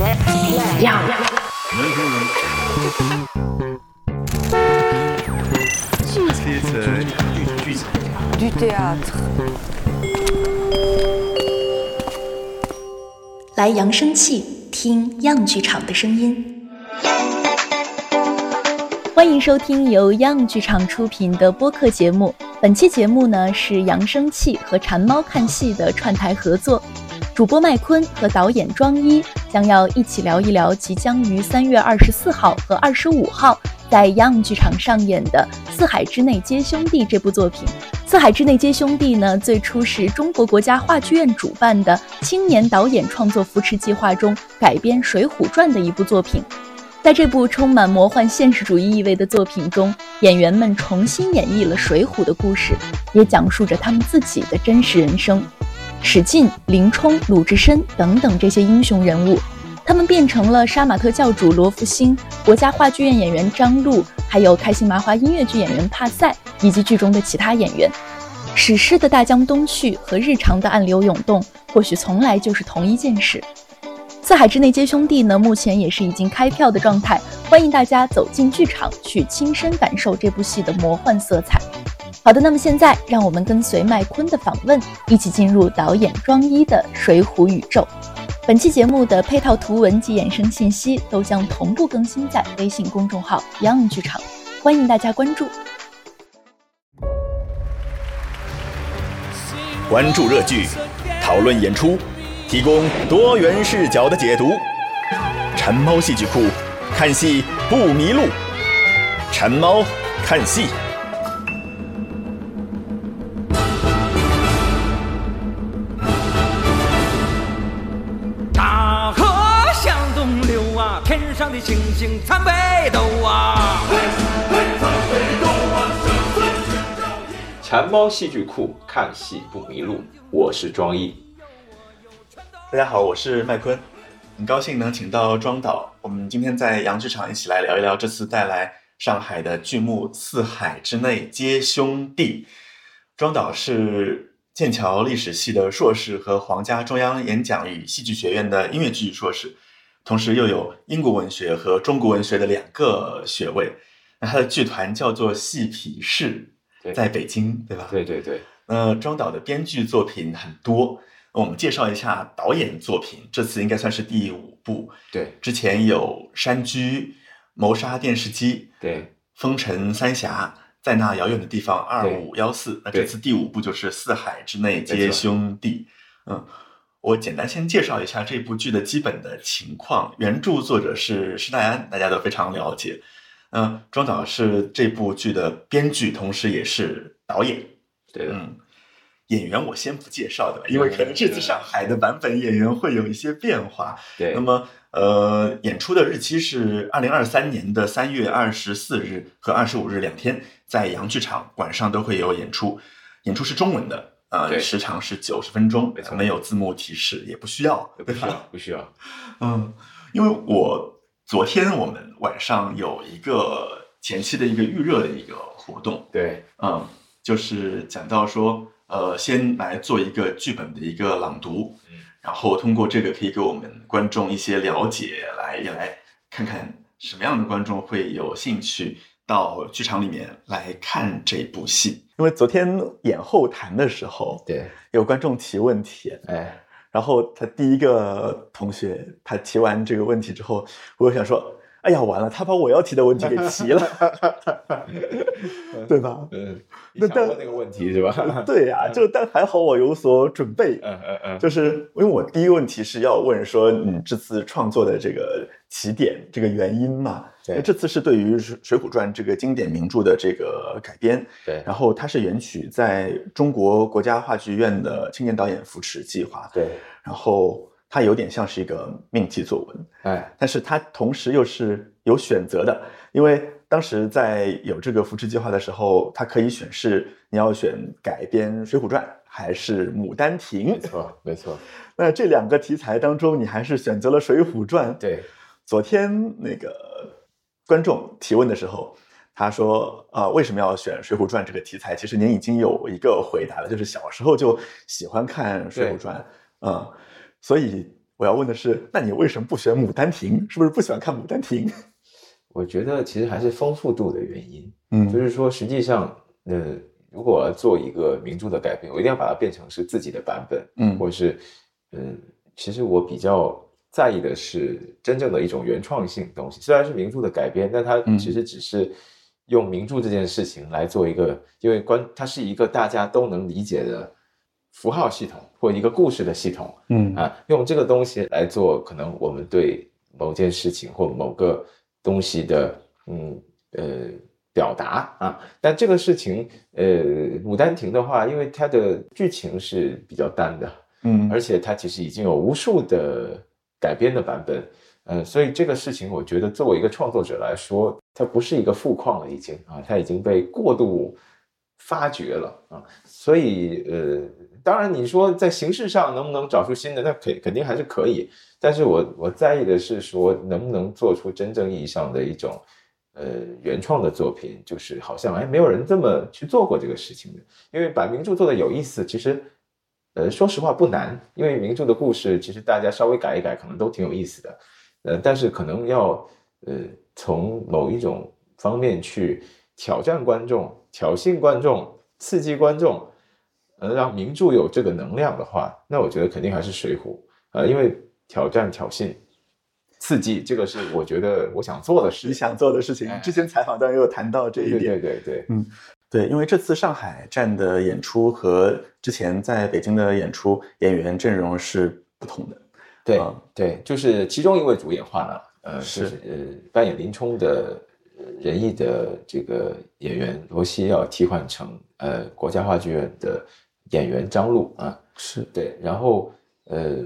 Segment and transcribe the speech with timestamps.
[0.00, 0.98] 样
[6.06, 6.26] 剧
[8.38, 8.96] 剧剧场
[13.56, 14.42] 来扬声器，
[14.72, 16.70] 听样剧场的声音。
[19.14, 22.34] 欢迎收听由样剧场出品的播客节目。
[22.58, 26.82] 本期节目呢是扬声器和馋猫看戏的串台合作，
[27.40, 33.58] 主播麦昆和导演庄一将要一起聊一聊即将于三月二十四号和二十五号
[33.90, 37.66] 在 Young 剧场上演的《四海之内皆兄弟》这部作品。
[38.04, 46.44] 《四海之内皆兄弟》呢，最初是中国国家话剧院主办的青年导演创作扶持计划中改编《水浒传》的一部作品。
[47.02, 52.74] 在这部充满魔幻现实主义意味的作品中，演员们重新演绎了水浒的故事，
[53.14, 55.42] 也讲述着他们自己的真实人生。
[56.02, 59.38] 史进、林冲、鲁智深等等这些英雄人物，
[59.84, 67.90] 他们变成了杀马特教主罗福星、国家话剧院演员张璐，还有开心麻花音乐剧演员帕塞以及剧中的其他演员。
[68.54, 73.42] 史诗的大江东去和日常的暗流涌动，或许从来就是同一件事。
[74.22, 81.60] 四海之内皆兄弟呢，目前也是已经开票的状态，欢迎大家走进剧场去亲身感受这部戏的魔幻色彩。
[82.22, 87.86] 好的，那么现在让我们跟随麦昆的访问，一起进入导演庄一的水浒宇宙。
[88.46, 94.20] 本期节目的配套图文及衍生信息都将同步更新在微信公众号 “Young 剧场”，
[94.62, 95.46] 欢迎大家关注。
[99.88, 100.66] 关注热剧，
[101.22, 101.96] 讨论演出，
[102.48, 104.52] 提供多元视角的解读。
[105.56, 106.42] 馋猫戏剧库，
[106.94, 108.24] 看戏不迷路。
[109.32, 109.82] 馋猫
[110.22, 110.66] 看戏。
[121.60, 122.50] 星星参北
[122.90, 123.82] 斗啊。
[127.62, 130.02] 馋猫戏剧库，看戏不迷路。
[130.30, 131.14] 我是庄一。
[132.72, 133.78] 大家好，我是麦昆，
[134.38, 135.94] 很高兴能请到庄导。
[136.00, 142.46] 我们今天在洋剧场一起来聊一聊这次带来上海的剧目《四海之内皆兄弟》。
[143.16, 149.56] 庄导是剑桥历史系的硕士和皇家中央演讲与戏剧学院的音乐剧硕士，
[150.10, 153.72] 同时又有英国文学和中国文学的两个学位。
[154.20, 156.52] 那他的剧团叫做戏皮士，
[156.92, 157.86] 在北京，对吧？
[157.88, 161.00] 对对对，那庄导的编剧作品很多，
[161.30, 163.20] 我们介绍一下导演作品。
[163.30, 166.90] 这次应该算是第五部，对之前有《山居》
[167.54, 172.82] 《谋杀电视机》《对风尘三峡》在那遥远的地方二五幺四。
[172.84, 175.86] 那这次第五部就是《四海之内皆兄弟》。
[176.32, 176.44] 嗯，
[177.00, 180.14] 我简单先介绍一下这部剧的基本的情况。
[180.18, 183.00] 原著作者是施耐庵，大家都非常了解。
[183.52, 187.64] 嗯，庄导是这部剧的编剧，同时也是导演。
[188.12, 188.56] 对的，嗯，
[189.28, 193.98] 演员我先不介绍的吧，因为可能这次上海的版本演员会有一些变化。
[194.18, 202.80] 对那么呃，演出的日期是二零二三年的三月二十四日和二十五日两天，在洋剧场晚上都会有演出，
[203.22, 208.14] 演出是中文的，呃，时长是九十分钟没，错没有字幕提示，也不需要，对吧？
[208.14, 208.92] 不需要不需要。
[209.40, 209.72] 嗯，
[210.12, 216.86] 因为我昨天我们晚上有一个前期的一个预热的一个活动，对嗯，
[217.22, 225.98] 就是讲到说，呃，先来做一个剧本的一个朗读，嗯然后通过这个可以给我们观众一些了解，来也来
[226.28, 228.98] 看看什么样的观众会有兴趣
[229.30, 232.04] 到剧场里面来看这部戏。
[232.18, 236.60] 因为昨天演后谈的时候，对，有观众提问题，哎，
[236.90, 240.66] 然后他第一个同学他提完这个问题之后，
[240.98, 243.82] 我就想说，哎呀，完了，他把我要提的问题给提了，
[245.88, 246.28] 对吧？
[246.30, 246.60] 嗯，
[246.92, 248.12] 那但你想问那个问题是吧？
[248.44, 257.24] 对呀、就但还好我有所准备，嗯嗯嗯，就是因为我第一个问题是要问说你这次创作的这个起点这个原因嘛？
[257.46, 266.66] 对这次是对于《水水浒传》这个经典名著的这个改编，对然后它是原曲在中国国家话剧院的青年导演扶持计划，对，
[267.02, 280.78] 然后它有点像是一个命题作文，哎，但是它同时又是有选择的，因为当时在有这个扶持计划的时候，它可以选是你要选改编《水浒传》还是《牡丹亭没》。
[280.80, 281.58] 错没错，
[281.96, 284.94] 那这两个题材当中，你还是选择了《水浒传》。
[284.98, 285.22] 对，
[285.66, 286.72] 昨天那个
[287.66, 288.96] 观众提问的时候，
[289.34, 296.16] 他说：“啊、为什么要选《水浒传》这个题材？”其实您已经有一个回答了，就是小时候就喜欢看《水浒传》，
[296.66, 296.86] 嗯，
[297.40, 300.46] 所以我要问的是，那你为什么不选《牡丹亭》？
[300.52, 301.66] 是不是不喜欢看《牡丹亭》？
[302.52, 306.14] 我觉得其实还是丰富度的原因，嗯就是说实际上，
[306.44, 306.76] 呃，
[307.10, 311.38] 如果我要做一个名著的改编，我一定要把它变成是自己的版本，嗯或者是，
[311.92, 312.18] 嗯，
[312.56, 313.56] 其实我比较
[313.92, 316.60] 在意的是真正的一种原创性东西。
[316.60, 318.92] 虽然是名著的改编，但它嗯其实只是
[319.46, 324.12] 用名著这件事情来做一个，因为关它是一个大家都能理解的
[324.72, 327.14] 符号系统或一个故事的系统嗯。
[327.14, 329.88] 啊，用这个东西来做可能我们对
[330.18, 331.64] 某件事情或某个
[332.02, 332.74] 东西的
[333.06, 333.86] 嗯呃
[334.52, 336.84] 表达啊，但这个事情呃
[337.42, 340.72] 《牡丹亭》的话，因为它的剧情是比较单的，
[341.04, 341.30] 嗯。
[341.30, 343.40] 而且它其实已经有无数的
[343.78, 344.68] 改编的版本，
[345.04, 351.16] 呃，所以这个事情我觉得作为一个创作者来说，它不是一个富矿了，已经啊，它已经被过度
[351.78, 354.20] 发掘了啊，所以呃，
[354.62, 358.28] 当然你说在形式上能不能找出新的，那肯肯定还是可以，
[358.58, 362.60] 但是我我在意的是说能不能做出真正意义上的一种。
[363.12, 363.24] 呃，
[363.60, 367.40] 原创的作品就是好像哎，没有人这么去做过这个事情的。
[367.72, 369.42] 因为把名著做的有意思，其实，
[370.14, 374.58] 呃，说实话不难，因为名著的故事其实大家稍微改一改，可能都挺有意思的。
[375.02, 376.24] 呃，但是可能要
[376.66, 376.74] 呃
[377.16, 379.42] 从某一种方面去
[379.76, 383.04] 挑战观众、挑衅观众、刺激观众，
[383.80, 387.00] 呃，让名著有这个能量的话，那我觉得肯定还是《水浒》
[387.52, 387.98] 呃，因为
[388.28, 389.12] 挑战、挑衅、
[389.98, 392.32] 刺激，这个是我觉得我想做的事你。
[392.32, 395.00] 想做的事情哎，之前采访当然也有谈到这一对点。
[395.00, 395.64] 对对对，
[396.10, 402.56] 对，因为这次上海站的演出和之前在北京的演出演员阵容是不同的。
[403.04, 406.32] 对、嗯对，就是其中一位主演换了，呃，是是呃
[406.72, 407.80] 扮演林冲的
[408.18, 413.44] 呃仁义的这个演员罗西要替换成呃国家话剧院的
[413.90, 416.32] 演员张璐啊，是对，然后
[416.64, 417.04] 呃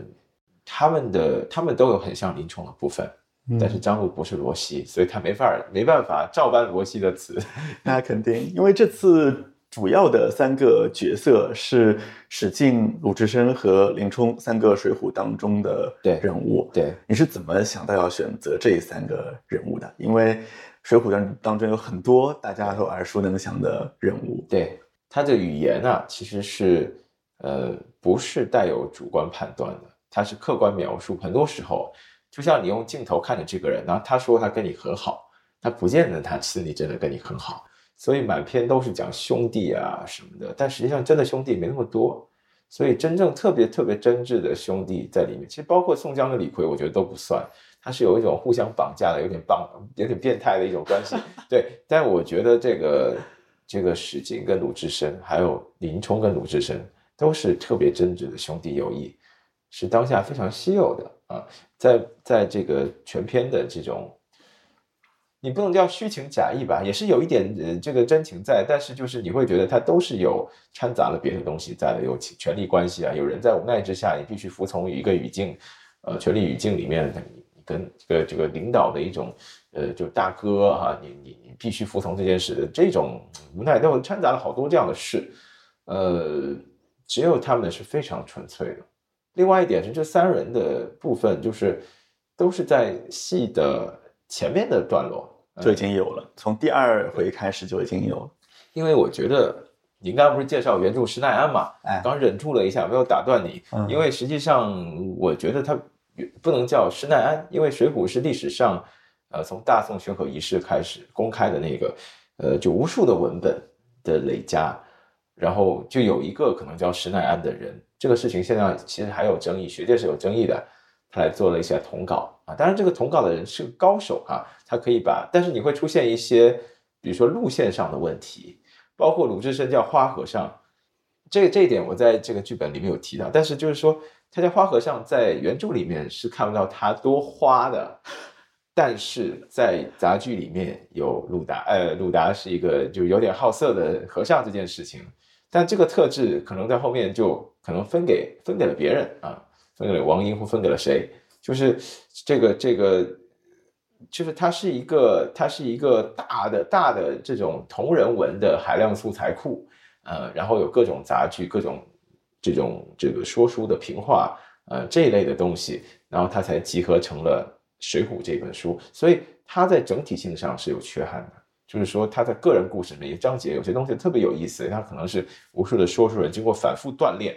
[0.65, 3.09] 他们的他们都有很像林冲的部分，
[3.51, 7.39] 嗯但是张璐不是罗西，所以他没法没办法照搬罗西的词，
[7.83, 11.99] 那肯定，因为这次主要的三个角色是
[12.29, 16.71] 史进、鲁智深和林冲三个《水浒》当中的对人物。
[16.73, 16.95] 对。
[17.09, 19.93] 你是怎么想到要选择这三个人物的？
[19.99, 20.35] 因为
[20.85, 24.47] 《水浒》当当中有很多大家都耳熟能详的人物。
[24.49, 24.79] 对，
[25.15, 26.93] 他的语言呢、其实是
[27.39, 31.17] 呃不是带有主观判断的，他是客观描述。
[31.23, 31.93] 很多时候，
[32.33, 35.31] 就像你用镜头看着这个人，然后他说他跟你很好，
[35.61, 37.65] 他不见得他心里真的跟你很好。
[37.97, 42.29] 所以满篇都是讲兄弟啊什么的，但实际上真的兄弟没那么多。
[42.69, 47.49] 所以真正特别特别真挚的兄弟在里面，其实包括宋江和李逵，我觉得都不算。
[47.81, 51.15] 他是有一种互相绑架的，有点绑，有点变态的一种关系。
[51.49, 53.17] 对，但我觉得这个
[53.75, 56.81] 这个史进跟鲁智深，还有林冲跟鲁智深，
[57.17, 59.17] 都是特别真挚的兄弟友谊，
[59.69, 61.45] 是当下非常稀有的啊。
[61.77, 64.17] 在在这个全篇的这种，
[65.41, 75.59] 你不能叫虚情假意吧，也是有一点呃这个真情在，但是就是你会觉得它都是有掺杂了别的东西在的，有权权力关系啊，有人在无奈之下，你必须服从于一个语境，
[76.03, 77.13] 呃，权力语境里面，
[77.65, 79.35] 跟这个这个领导的一种
[79.73, 83.21] 呃，就大哥哈、你你你必须服从这件事的这种
[83.55, 85.33] 无奈，都掺杂了好多这样的事，
[85.87, 86.55] 呃，
[87.07, 88.79] 只有他们是非常纯粹的。
[89.35, 91.83] 另外一点是，这三人的部分就是
[92.37, 93.93] 都是在戏的
[94.29, 95.29] 前面的段落，
[95.61, 98.31] 就已经有了，从第二回开始就已经有了。
[98.75, 99.57] 因为我觉得
[99.99, 105.77] 您刚刚不是介绍原著施耐庵嘛，哎刚忍住了一下没有打断你，嗯因为实际上我觉得它
[106.41, 108.85] 不能叫施耐庵，因为《水浒》是历史上
[109.31, 111.95] 呃从大宋宣和仪式开始公开的那个
[112.37, 113.61] 呃就无数的文本
[114.03, 114.79] 的累加，
[115.35, 120.63] 然后就有一个可能叫施耐庵的人，这个事情现在其实还有争议，学界是有争议的。
[121.11, 126.51] 他来做了一些统稿啊，当然这个统稿的人是个高手啊，他可以把，但是你会出现一些，
[127.01, 128.61] 比如说路线上的问题，
[128.97, 130.53] 包括鲁智深叫花和尚，
[131.31, 133.97] 这这一点我在这个剧本里面有提到，但是就是说
[134.35, 138.01] 他叫花和尚在原著里面是看不到他多花的，
[138.75, 145.07] 但是在杂剧里面有鲁达，呃，鲁达是一个就有点好色的和尚这件事情，
[145.49, 149.41] 但这个特质可能在后面就可能分给分给了别人啊。
[149.77, 151.11] 分给了王英或分给了谁？
[151.43, 151.77] 就是
[152.25, 153.05] 这个这个，
[154.09, 159.69] 就是它是一个它是一个大的大的这种同人文的海量素材库，
[160.05, 161.85] 呃，然后有各种杂剧、各种
[162.45, 167.43] 这种这个说书的评话，呃这一类的东西，然后它才集合成了
[167.85, 168.79] 《水浒》这本书。
[168.93, 171.43] 所以它在整体性上是有缺憾的。
[171.67, 177.35] 就是说，他在个人故事每一章节有些东西特别有意思，他可能是无数的说书人经过反复锻炼，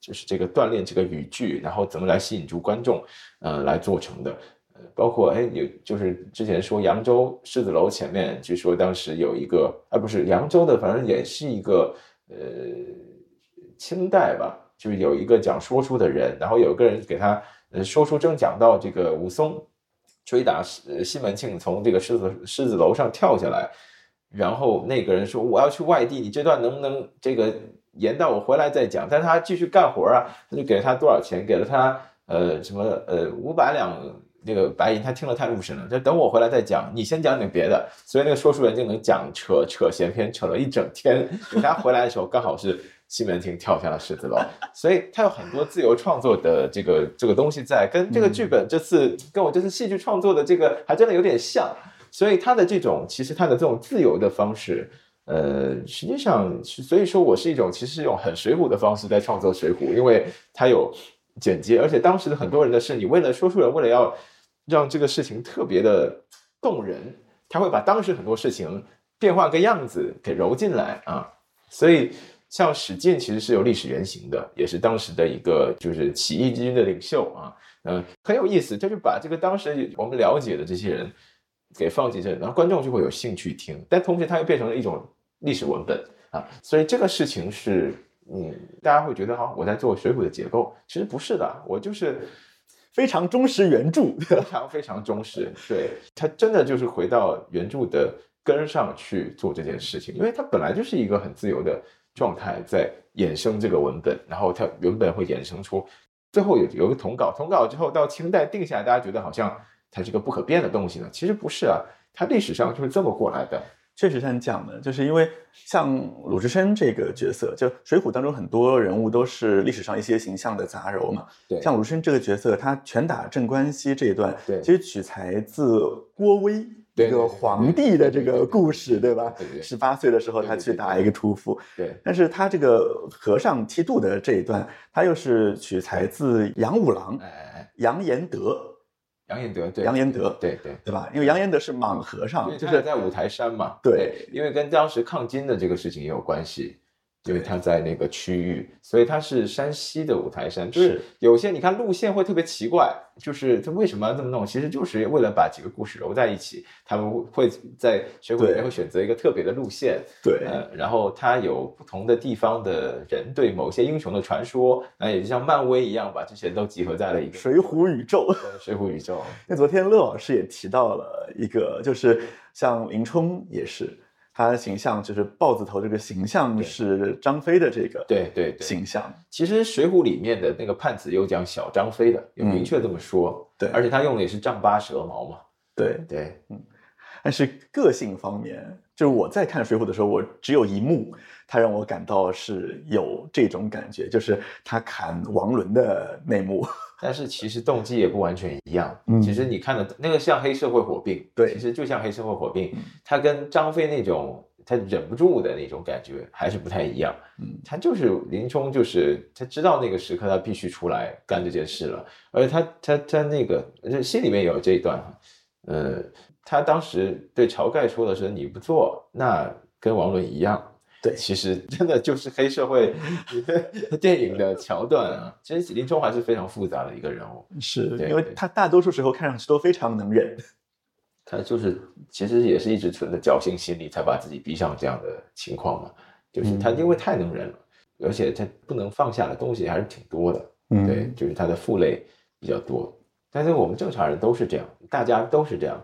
[0.00, 3.04] 就是这个锻炼这个语句，然后怎么来吸引住观众，
[3.40, 4.30] 呃，来做成的。
[4.72, 11.94] 呃，包括哎，有就是之前说扬州狮子楼前面，据说当时有一个，啊，不是扬州的，反正也是一个
[12.30, 12.36] 呃
[13.78, 19.64] 清代吧，就是有一个讲说书的人，然后有个人给他呃说书正讲到这个武松
[20.24, 23.70] 追打西门庆从这个狮子狮子楼上跳下来，
[24.30, 27.54] 然后那个人说我要去外地，你这段能不能这个
[27.92, 29.08] 延到我回来再讲？
[29.10, 31.46] 但他继续干活啊，他就给了他多少钱？
[31.46, 33.90] 给了他呃什么呃五百两
[34.44, 37.88] 那个白银，他听了太入神了，就等我回来再讲，你先讲点别的。
[38.04, 41.28] 所以那个说书人就能讲扯扯闲篇，扯了一整天。
[41.50, 42.78] 等他回来的时候，刚好是
[43.08, 44.36] 西门庆跳下了狮子楼，
[44.72, 51.74] 所以他有很多自由创作的这个这个东西在，跟这个剧本这次跟我这次戏剧创作的这个还真的有点像。
[52.10, 54.88] 所以他的这种其实他的这种自由的方式。
[55.30, 60.90] 呃，实际上，所以说我是一种其实是用很水浒的方式在创作水浒，因为它有
[61.38, 64.14] 简洁，而且当时的很多人的是，你为了说书人为了要
[64.64, 66.10] 让这个事情特别的
[66.62, 66.96] 动人，
[67.46, 68.82] 他会把当时很多事情
[69.18, 71.28] 变化个样子给揉进来啊。
[71.68, 72.10] 所以
[72.50, 81.12] 像史进其实是有历史原型的，也是当时的一个就是起义军的领袖啊，嗯，很有意思，他就把这个当时我们了解的这些人
[81.76, 85.06] 给放进这，然后观众就会有兴趣听，但同时它又变成了一种。
[85.42, 87.94] 历史文本啊，所以这个事情是，
[88.28, 88.52] 嗯，
[88.82, 92.26] 大家会觉得哈，我在做水浒的结构，其实不是的，我就是
[92.92, 98.12] 非常忠实原著，非常非常忠实，对他真的就是回到原著的
[98.42, 101.80] 根上去做这件事情，因为它本来就是一个很自由的
[102.18, 105.86] 状态，在衍生这个文本，然后它原本会衍生出
[106.32, 109.56] 最后有有个统稿，统稿之后到清代定下来，大家觉得好像
[109.90, 111.80] 它是个不可变的东西呢，其实不是啊，
[112.12, 113.62] 它历史上就是这么过来的。
[114.00, 115.90] 确实像你讲的，就是因为像
[116.24, 121.26] 鲁智深这个角色，就《水浒》当中很多人物都是历史上一些形象的杂糅嘛。
[121.48, 125.80] 对，像鲁智深这个角色，他拳打镇关西这一段，对，其实取材自
[126.14, 126.64] 郭威
[127.06, 129.32] 一个皇帝的这个故事，对吧？
[129.38, 129.62] 对对。
[129.62, 131.58] 十八岁的时候，他去打一个屠夫。
[131.76, 131.94] 对。
[132.02, 138.58] 但是他这个和尚剃度的这一段，他又是取材自杨五郎，哎，杨延德。
[139.28, 141.06] 杨延德，对，杨延德，对对对吧？
[141.12, 143.76] 因为杨延德是莽和尚，就是在五台山嘛。
[143.82, 146.78] 对，因为跟当时抗金的这个事情也有关系。
[147.24, 150.70] 因为他在那个区域，所以他是山西的五台山。
[150.70, 154.46] 就是有些你看路线会特别奇怪，就是它为什么要这么弄？
[154.46, 156.64] 其实就是为了把几个故事揉在一起。
[156.86, 168.34] 他们会在水浒里面会选择一个特别的路线，对，呃，然后它有不同的地方的人对某些英雄的传说，那也就像漫威一样，把这些都集合在了一个水浒宇宙。
[168.58, 169.20] 水浒宇宙。
[169.46, 172.22] 那昨天乐老师也提到了一个，就是
[172.54, 173.98] 像林冲也是。
[174.38, 179.12] 他的形象就是豹子头，这个形象是张飞的这个对对形象。
[179.28, 183.44] 其实《水浒》里面的那个判词有讲小张飞的，有明确这么说。
[183.58, 185.38] 对，而且他用的也是丈八蛇矛嘛。
[185.74, 186.62] 对对，嗯。
[187.20, 188.64] 但是个性方面，
[188.94, 191.12] 就是我在看《水浒》的时候，我只有一幕，
[191.48, 196.64] 他让我感到是有这种感觉，就是他砍王伦的那幕。
[197.00, 198.98] 但是其实动机也不完全一样。
[199.06, 202.74] 嗯，其实你看的那个像黑社会火并，对，其实就像黑社会火并，
[203.04, 207.14] 他跟张飞那种他忍不住的那种感觉还是不太一样。
[207.38, 213.64] 嗯，他就是林冲，就是他知道那个时刻他必须出来干这件事了，而且他他他那个
[214.02, 215.00] 心里面有这一段，
[215.66, 216.02] 呃，
[216.44, 219.48] 他当时对晁盖说的是你不做，那
[219.80, 220.62] 跟王伦一样。
[221.00, 222.92] 对，其实真的就是黑社会
[224.00, 225.32] 电影的桥段啊。
[225.44, 230.36] 其实林冲还是非常复杂的一个人物，是因为他大多数时候看上去都非常能忍，
[231.24, 235.92] 他就是其实也是一直存着侥幸心理，才把自己逼上这样的情况嘛。
[236.32, 237.58] 就是他因为太能忍了，
[238.00, 240.50] 而且他不能放下的东西还是挺多的。
[240.70, 242.04] 嗯，对，就是他的负累
[242.40, 242.92] 比较多。
[243.30, 245.80] 但是我们正常人都是这样，大家都是这样，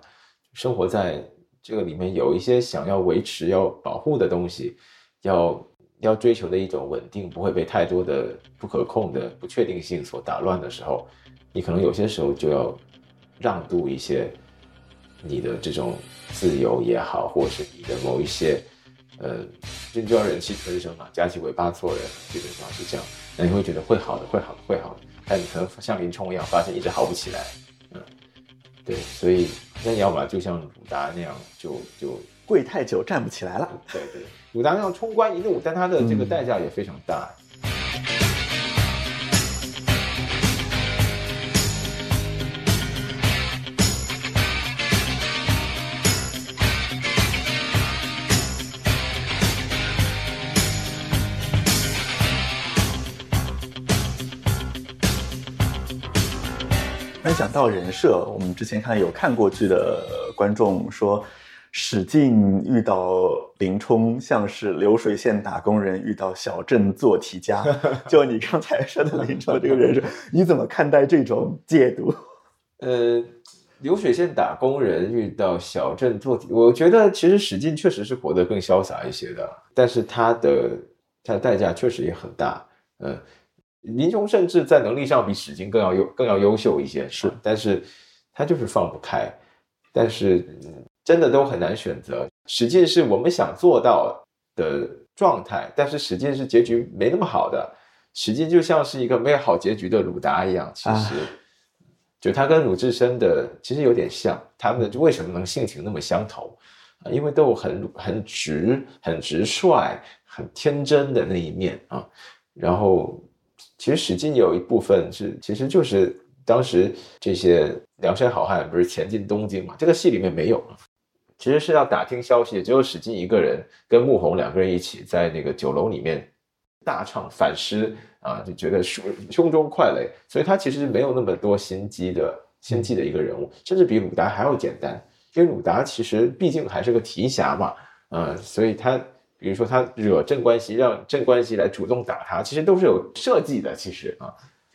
[0.54, 1.24] 生活在
[1.62, 4.76] 这个里面有一些想要维持、要保护的东西。
[5.24, 5.66] 要
[6.00, 11.06] 要追求的一种稳定，不会被太多的不可控的不确定性所打乱的时候，
[11.52, 12.76] 你可能有些时候就要
[13.38, 14.30] 让渡一些
[15.22, 15.96] 你的这种
[16.32, 18.62] 自由也好，或是你的某一些
[19.18, 19.38] 呃，
[19.94, 23.06] 人就要忍气吞声嘛，夹起尾巴做人，基本上是这样。
[23.36, 27.44] 那你会觉得会好的，会好的，会好的，但你可能像林冲一样，发现一直好不起来。
[27.92, 28.02] 嗯，
[28.84, 29.48] 对，所以
[29.84, 33.82] 那你要么就像鲁达那样，就就跪太久站不起来了。
[33.90, 34.22] 对对。
[34.54, 37.28] 武打那冲冠一怒但它的这个代价也非常大。
[57.24, 60.00] 那讲到人设我们之前看有看过剧的
[60.36, 61.24] 观众说
[61.76, 63.28] 史进遇到
[63.58, 67.64] 林冲像是流水线打工人遇到小镇做题家。
[68.06, 70.00] 就你刚才说的林冲这个人设，
[70.32, 72.14] 你怎么看待这种解读？
[72.78, 73.20] 呃，
[73.80, 80.78] 流水线打工人遇到小镇做题，我觉得其实史进确实是活得更潇洒一些的，但是他的
[81.24, 82.64] 他的代价确实也很大。
[83.00, 83.18] 嗯，
[83.80, 87.82] 林冲甚至在能力上比史进更要优更要优秀一些，是，但是
[88.32, 89.28] 他就是放不开。
[89.92, 90.44] 但是
[91.04, 92.28] 真的都很难选择。
[92.46, 94.24] 史进是我们想做到
[94.56, 97.72] 的状态，但是史进是结局没那么好的。
[98.14, 101.14] 史进就像是一个没有好结局的鲁达一样，其实。
[102.20, 106.56] 就他跟鲁智深的其实有点像，他们为什么能性情那么相投
[107.02, 107.12] 啊？
[107.12, 112.08] 因为都有很很直、很直率、很天真的那一面啊。
[112.54, 113.22] 然后，
[113.76, 119.76] 其实史进有一部分是，其实就是当时这些梁山好汉不是前进东京嘛？
[119.78, 120.64] 这个戏里面没有，
[121.38, 126.28] 其实是要打听消息，只有史进一个人跟穆弘两个人一起在那个酒楼里面
[126.84, 127.96] 大唱反诗。
[128.24, 134.98] 啊，就觉得胸胸中快乐，所以他其实没有那么多心机的心计的一个人物，甚至比鲁达还要简单。
[135.34, 137.74] 因为鲁达其实毕竟还是个提辖嘛，
[138.08, 138.98] 嗯，所以他
[139.36, 143.74] 比如说他惹镇关西，让镇关西来主动打他，其实都是有设计的。
[143.76, 144.32] 其实啊，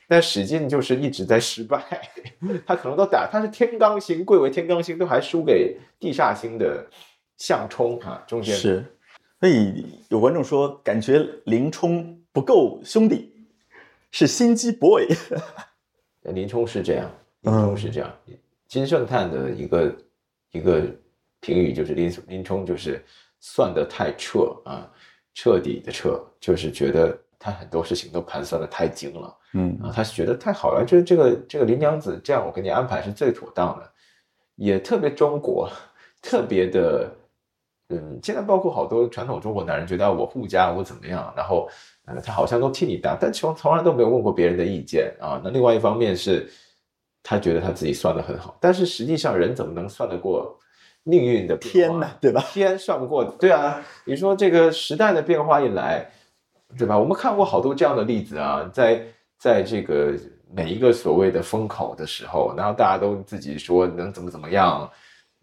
[0.10, 1.86] 但史进就是一直在失败，
[2.66, 6.86] 他可能都打他是天罡星，贵为天罡星，都还输给地煞星的
[7.38, 8.84] 项冲啊，中间是。
[9.40, 13.36] 所以有观众说，感觉林冲不够兄弟。
[14.12, 15.08] 是心机 boy，
[16.34, 17.12] 林冲是这样，
[17.42, 18.12] 林冲是这样。
[18.68, 19.96] 金圣叹的一个
[20.52, 20.82] 一个
[21.40, 23.06] 评语就是林林冲就是
[23.40, 24.92] 算得太彻啊，
[25.36, 33.90] 彻底的彻，就是觉得他很多事情都盘算的太精了，嗯啊，他觉得太好了，就是这个这个林娘子这样我给你安排是最妥当的，
[34.56, 35.68] 也特别中国，
[36.22, 37.10] 特别的，
[37.90, 41.68] 嗯，现在包括好多传统中国男人觉得我护家我怎么样，然后。
[42.26, 45.40] 他好像都替你打，但从从来都没有问过别人的意见啊。
[45.44, 46.50] 那另外一方面是，
[47.22, 50.58] 他觉得他自己算的很好，但是实际上人怎么能算得过
[51.04, 52.10] 命运的天呢？
[52.20, 52.44] 对吧？
[52.52, 53.80] 天算不过，对啊。
[54.06, 56.10] 你说这个时代的变化一来，
[56.78, 56.98] 对吧？
[56.98, 59.04] 我们看过好多这样的例子啊，在
[59.38, 60.14] 在这个
[60.54, 64.90] 每一个所谓的风口的时候，然后大家都自己说能怎么怎么样，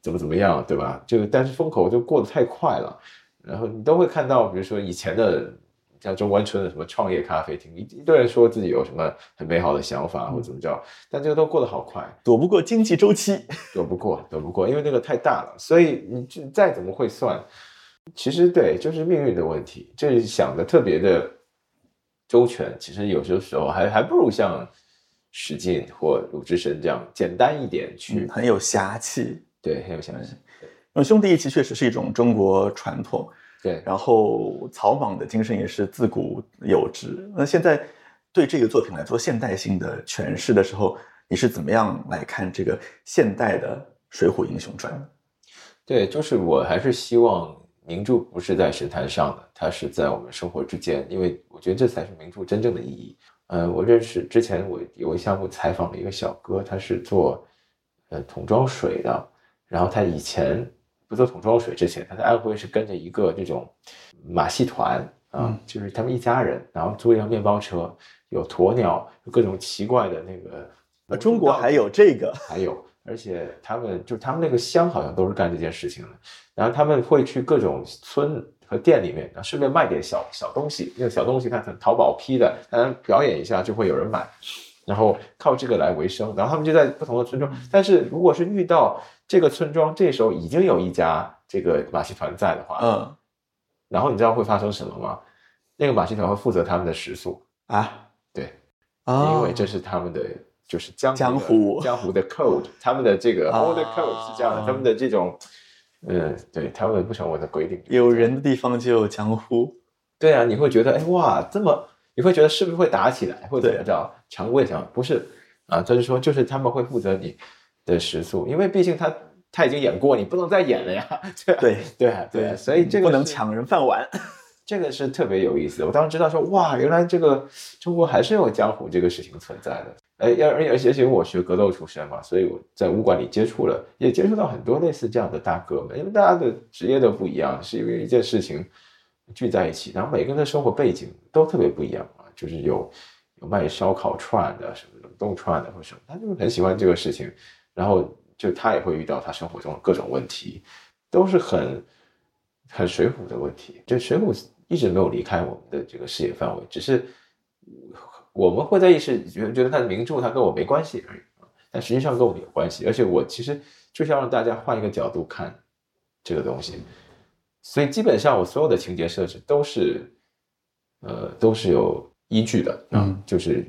[0.02, 1.02] 怎么怎么样，对吧？
[1.06, 2.98] 就但是风口就过得太快了，
[3.42, 5.52] 然后你都会看到，比如说以前的。
[5.98, 13.40] 像中关村的什么创业咖啡厅，一一堆人说自己有什么很美好的想法或怎么着，但这个都过得好快，躲不过经济周期，
[13.72, 17.42] 躲不过，躲不过，因为那个太大了，所以你再怎么会算，
[18.14, 21.30] 其实对，就是命运的问题，就是想的特别的
[22.28, 24.66] 周全，其实有些时候还还不如像
[25.32, 30.34] 史进或鲁智深这样简单一点去，很有侠气，对，很有侠气。
[30.92, 33.28] 那兄弟义气确实是一种中国传统。
[33.62, 37.28] 对，然后草莽的精神也是自古有之。
[37.36, 37.84] 那现在
[38.32, 43.76] 对这个作品来做现代性的诠释的时候，你是怎么样来看这个现代的
[44.08, 45.08] 《水浒英雄传》呢？
[45.84, 53.16] 对，就是我还是希望名著不是在神坛上的，它是在我们生活之间，因为我觉得这才是名著真正的意义。
[53.46, 57.46] 呃，我认识之前我有一项目采访了一个小哥，他是做
[58.08, 59.28] 呃桶装水的，
[59.66, 60.70] 然后他以前。
[61.08, 63.72] 不做桶装水之前，他在安徽是跟着一个这种
[64.28, 67.96] 马戏团啊，就是他们一家人，然后租一辆面包车，
[68.30, 70.68] 有鸵鸟，有各种奇怪的那个。
[71.06, 76.10] 呃，中国还有这个，还有，而且他们就他们那个乡好像都是干这件事情的。
[76.54, 84.26] 然后他们会去各种村和店里面，然后顺便卖点小小东西，那个小东西他从淘宝批的，他表演一下就会有人买，
[84.84, 86.34] 然后靠这个来维生。
[86.36, 89.02] 然后他们就在不同的村庄，但是如果是遇到。
[89.28, 93.16] 这个村庄这时候已经有一家这个马戏团在的话，嗯，
[93.88, 95.18] 然后你知道会发生什么吗？
[95.76, 98.54] 那个马戏团会负责他们的食宿啊，对，
[99.04, 100.20] 因为这是他们的
[100.66, 105.38] 就是江江湖江湖的 code，他们的这个 old code 是这样的，他们的这种，
[106.06, 109.74] 嗯，对，他们不成文的规定，有人的地方就有江湖，
[110.18, 114.10] 对啊，你会觉得哎哇，这么你会觉得是不是会打起来，或者怎么着？
[114.28, 115.26] 常规上不是
[115.66, 117.36] 啊，他就说就是他们会负责你。
[117.86, 119.14] 的食宿，因为毕竟他
[119.52, 121.06] 他已经演过，你不能再演了呀。
[121.46, 124.04] 对对对，所以这个不能抢人饭碗，
[124.66, 125.84] 这个是特别有意思。
[125.84, 127.46] 我当时知道说，哇，原来这个
[127.78, 129.96] 中国还是有江湖这个事情存在的。
[130.18, 135.98] 哎，要而而而且我学格斗出身嘛，所以我在武馆里接触了，也接触到很多类似这样的大哥们。
[135.98, 138.64] 因为大家的职业都不一样，是因为一件事情
[139.34, 142.90] 聚在一起，然后每个人的生活背景都特别不一样啊，就是有
[143.42, 147.30] 有卖烧烤串的，什么冷冻串的或什么，他就很喜欢这个事情。
[147.74, 150.62] 然后就他也会遇到他生活中的各种问题，
[151.10, 151.84] 都是很
[152.70, 153.82] 很水浒的问题。
[153.86, 157.04] 就水浒一直没有离开我们的这个视野范围，只是
[158.36, 162.84] 我们会在意识觉得觉得他的名著他跟我没关系而已啊，但实际上跟我们有关系。
[162.86, 163.58] 而且我其实
[163.92, 165.58] 就是要让大家换一个角度看
[166.22, 166.82] 这个东西，
[167.62, 170.12] 所以基本上我所有的情节设置都是
[171.00, 173.64] 呃都是有依据的啊，嗯就是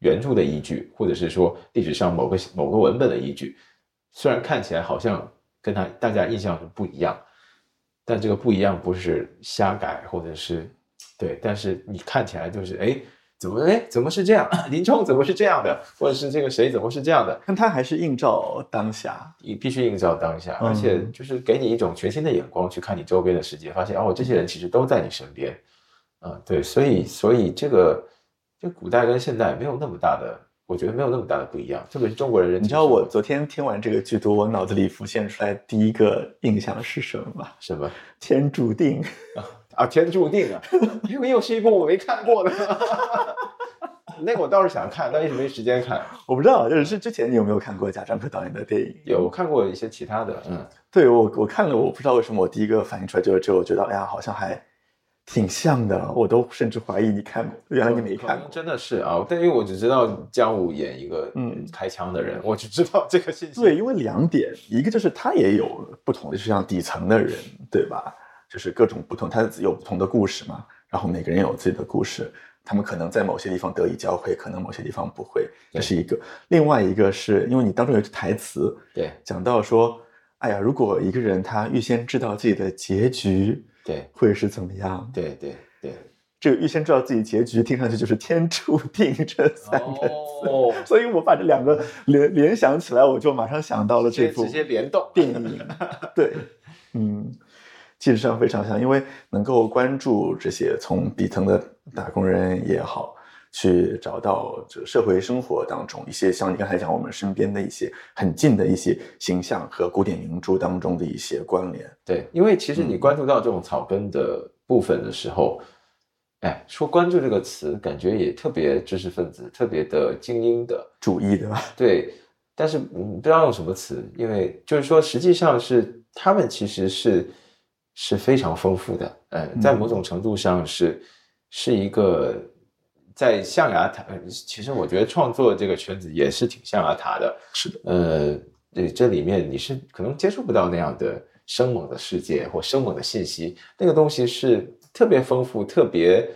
[0.00, 3.56] 原著的依据，或者是说历史上某个某个文本的依据。
[4.12, 5.26] 虽然看起来好像
[5.62, 7.18] 跟他大家印象是不一样，
[8.04, 10.70] 但这个不一样不是瞎改，或者是
[11.16, 13.00] 对，但是你看起来就是哎，
[13.42, 14.48] 怎么哎怎么是这样？
[14.70, 15.76] 林冲怎么是这样的？
[15.98, 17.40] 或者是这个谁怎么是这样的？
[17.44, 25.52] 但他还是映照当下，你必须映照当下，嗯而且就是给你一种全新的眼光去看你周边的世界，发现哦，这些人其实都在你身边，
[26.20, 28.00] 啊、对，所以所以这个
[28.60, 37.48] 就古代跟现代没有那么大的，我觉得没有那么大的不一样，特别是中国人你知道我昨天听完这个剧读，我脑子里浮现出来第一个印象是什么吗？
[37.58, 39.02] 什么天注定。
[39.76, 40.60] 啊，天注定啊，
[41.08, 42.50] 因为又是一部我没看过的，
[44.20, 46.00] 那个我倒是想看，但一直没时间看。
[46.26, 48.94] 我不知道，就是之前你有没有看过贾樟柯导演的电影？
[49.06, 54.60] 有看过一些其他的，嗯，对我我看了，我不知道为什么我第一个反应出来就是这个，我觉得哎呀，好像还
[55.24, 58.48] 挺像的，我都甚至怀疑你看过，原来你没看过。
[58.50, 63.60] 真的是啊，但因为我只知道姜武演一个嗯开枪的人，我只知道这个信息。
[63.60, 65.66] 对，因为两点，一个就是他也有
[66.04, 67.32] 不同的，就像底层的人，
[67.70, 68.14] 对吧？
[68.52, 72.30] 就是各种不同，它有不同的故事嘛，然后每个人有自己的故事，
[72.62, 76.18] 他们可能在某些地方得以交汇，可能某些地方不会，这是一个。
[76.48, 79.98] 另外一个是因为你当中有一句台词对讲到说，
[80.38, 85.94] 哎呀，如果一个人他预先知道自己的结局对会是怎么样，对对对，
[86.38, 90.48] 这个预先知道自己结局，听上去就是天注定这三个字。
[90.48, 95.58] 哦，所以我把这两个联联想起来，我就马上想到了这部直接直接联动电影。
[96.14, 96.34] 对，
[96.94, 97.32] 嗯，
[98.02, 103.14] 气质上非常像，因为能够关注这些从底层的打工人也好，
[103.52, 111.88] 去找到这个社会生活当中一些像你刚才讲我们身边的一些很近的一些形象和古典名著当中的一些关联。
[112.04, 115.62] 对，因为其实你嗯关注到这种草根的部分的时候，
[116.40, 121.62] 哎，说关注这个词，感觉也特别知识分子，特别的精英的，主义对吧？
[121.76, 122.12] 对。
[122.56, 127.30] 但是嗯，不知道用什么词，因为就是说，实际上是他们其实是
[127.94, 131.02] 是非常丰富的，呃，在某种程度上是
[131.50, 132.34] 是一个
[133.14, 134.02] 在象牙塔。
[134.08, 138.38] 呃其实我觉得创作这个圈子也是挺象牙塔的，是的，呃，
[138.72, 146.26] 这这里面你是可能接触不到那样的生猛的世界或生猛的信息，那个东西是特别丰富、特别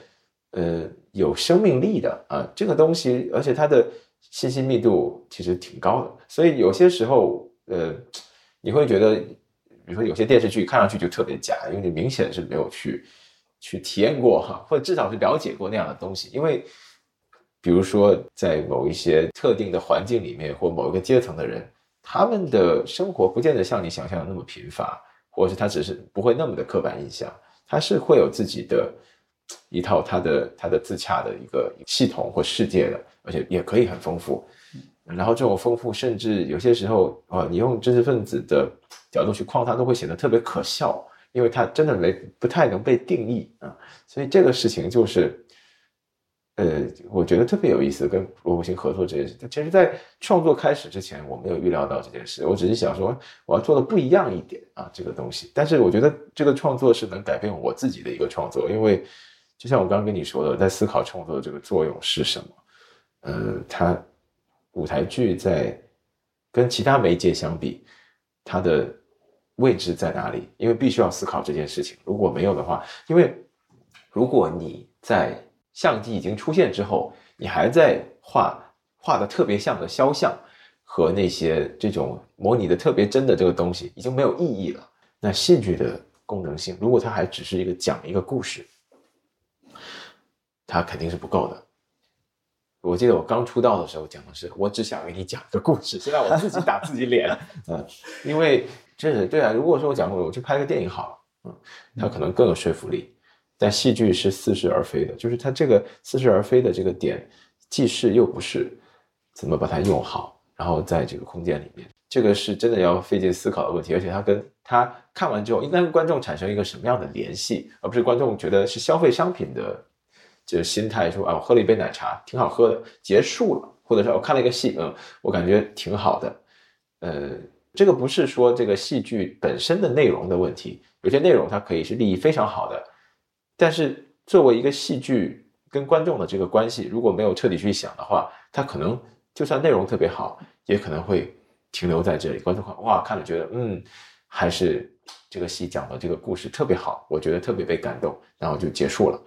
[0.50, 2.46] 呃有生命力的啊。
[2.54, 3.86] 这个东西，而且它的
[4.20, 7.94] 信息密度其实挺高的，所以有些时候呃，
[8.60, 9.22] 你会觉得，
[9.86, 13.06] 比如说有些电视剧看上去就特别假，因为你明显是没有去
[13.60, 16.64] 去体验过哈，或者至少是了解过那样的东西，因为。
[17.62, 21.68] 比如说，在某一些特定的环境里面，或某一个阶层的人，
[22.00, 27.28] 他们的生活不见得像你想象的那么贫乏，或者是他只是不会那么的刻板印象，
[27.66, 28.94] 他是会有自己的
[29.68, 34.48] 一套他的他的自洽的一个系统或世界的，而且也可以很丰富。
[35.06, 38.70] 然后这种丰富，甚至有些时候啊，你用知识分子的
[39.10, 43.76] 角度去框它，都会显得特别可笑，因为它真的没不太能被定义啊。
[44.06, 45.42] 所以这个事情就是。
[46.58, 49.36] 呃，我觉得特别有意思，跟罗伯星合作这件事。
[49.50, 53.14] 其实，在创作开始之前，我没有预料到这件事，我只是想说，
[53.44, 55.52] 我要做的不一样一点啊，这个东西。
[55.52, 59.04] 但是，我觉得这个创作是能改变我自己的一个创作，因为
[59.58, 62.46] 就像我刚刚跟你说的，在思考创作的这个作用是什么。
[63.20, 64.02] 呃，它
[64.76, 65.76] 舞台剧在
[66.52, 67.84] 跟其他媒介相比，
[68.44, 68.94] 它的
[69.56, 70.48] 位置在哪里？
[70.58, 71.96] 因为必须要思考这件事情。
[72.04, 73.34] 如果没有的话，因为
[74.10, 78.62] 如果你在相机已经出现之后，你还在画
[78.98, 80.38] 画的特别像的肖像
[80.84, 84.90] 和那些这种模拟的特别真的这个东西，已经没有意义了。
[85.18, 88.66] 那戏剧的功能性，如果它还只是一个讲一个故事，
[90.66, 91.65] 它肯定是不够的。
[92.80, 97.28] 我记得我刚出道的时候讲的是，我只想给你讲一个故事，现在我自己打自己脸。
[97.68, 97.84] 嗯，
[98.24, 101.08] 因为这是对啊，如果说我讲过，我去拍个电影好
[101.44, 101.56] 了，嗯，
[101.98, 103.12] 它可能更有说服力。
[103.58, 107.26] 但戏剧是似是而非的，就是它这个似是而非的这个点，
[107.70, 108.70] 既是又不是，
[109.34, 110.38] 怎么把它用好？
[110.54, 119.82] 然后在这个空间里面，这个是真的要费劲思考的问题，而且它跟他看完之后，应该跟观众产生一个什么样的联系，而不是观众觉得是消费商品的
[120.46, 126.40] 就是心态说啊，我喝了一杯奶茶，挺好喝的，结束了，或者是我看了一个戏，嗯，我感觉挺好的，
[127.00, 127.30] 呃，
[127.74, 132.82] 这个不是说这个戏剧本身的内容的问题，有些内容它可以是利益非常好的，
[133.56, 138.98] 但是作为一个戏剧跟观众的这个关系，如果没有彻底去想的话，它可能
[139.34, 141.36] 就算内容特别好，也可能会
[141.72, 143.82] 停留在这里，观众看哇看了觉得嗯，
[144.28, 144.90] 还是
[145.28, 149.20] 这个戏讲的这个故事特别好，我觉得特别被感动，然后就结束了。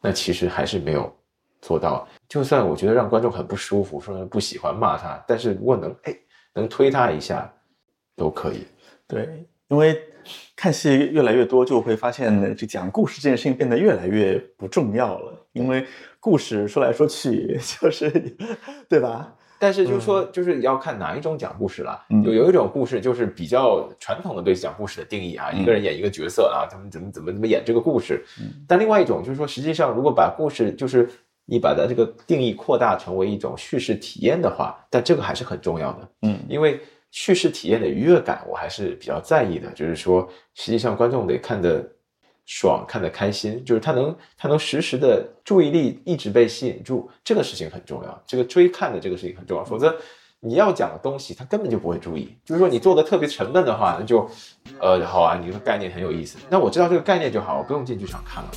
[0.00, 1.14] 那其实还是没有
[1.60, 2.06] 做到。
[2.28, 6.16] 就算我觉得让观众很不舒服，说不喜欢骂他，但是如果能哎
[6.54, 7.52] 能推他一下，
[8.16, 8.66] 都可以。
[9.06, 10.00] 对，因为
[10.54, 15.46] 看戏越来越多，就会发现这讲故事这件事情变得越来越不重要了。
[15.52, 15.86] 因为
[16.20, 18.10] 故事说来说去 就是，
[18.88, 19.34] 对吧？
[19.58, 22.04] 但是就是说，就是要看哪一种讲故事了。
[22.10, 28.24] 嗯有有一种故事就是比较传统的对讲故事的定义啊，一个人演一个角色啊，他们怎么怎么怎么演这个故事。
[28.66, 31.08] 但另外一种就是说，实际上如果把故事就是
[31.46, 36.08] 你把它这个定义扩大成为一种叙事体验的话，但这个还是很重要的。
[36.22, 39.70] 嗯因为叙事体验的愉悦感，我还是比较在意的。
[39.72, 41.82] 就是说，实际上观众得看得
[42.50, 48.22] 爽，看得开心，就是他能他能实时的注意力一直被吸引住，这个事情很重要。
[48.26, 49.94] 这个追看的这个事情很重要，否则
[50.40, 52.34] 你要讲的东西他根本就不会注意。
[52.46, 54.26] 就是说，你做的特别沉闷的话，那就
[54.80, 58.50] 呃好啊，你这个概念很有意思，那我知道这个概念就好，我不用进剧场看了。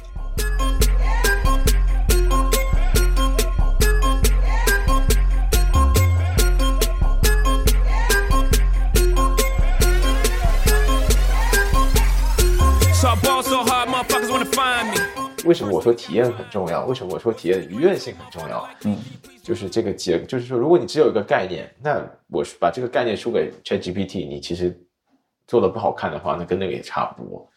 [15.45, 16.85] 为什么我说体验很重要？
[16.85, 18.67] 为什么我说体验的愉悦性很重要？
[18.85, 18.97] 嗯，
[19.43, 24.79] 就是这个结，就是说，如果你只有一个概念，那我把这个概念输给 ChatGPT，你其实
[25.47, 27.49] 做的不好看的话，那跟那个也差不多。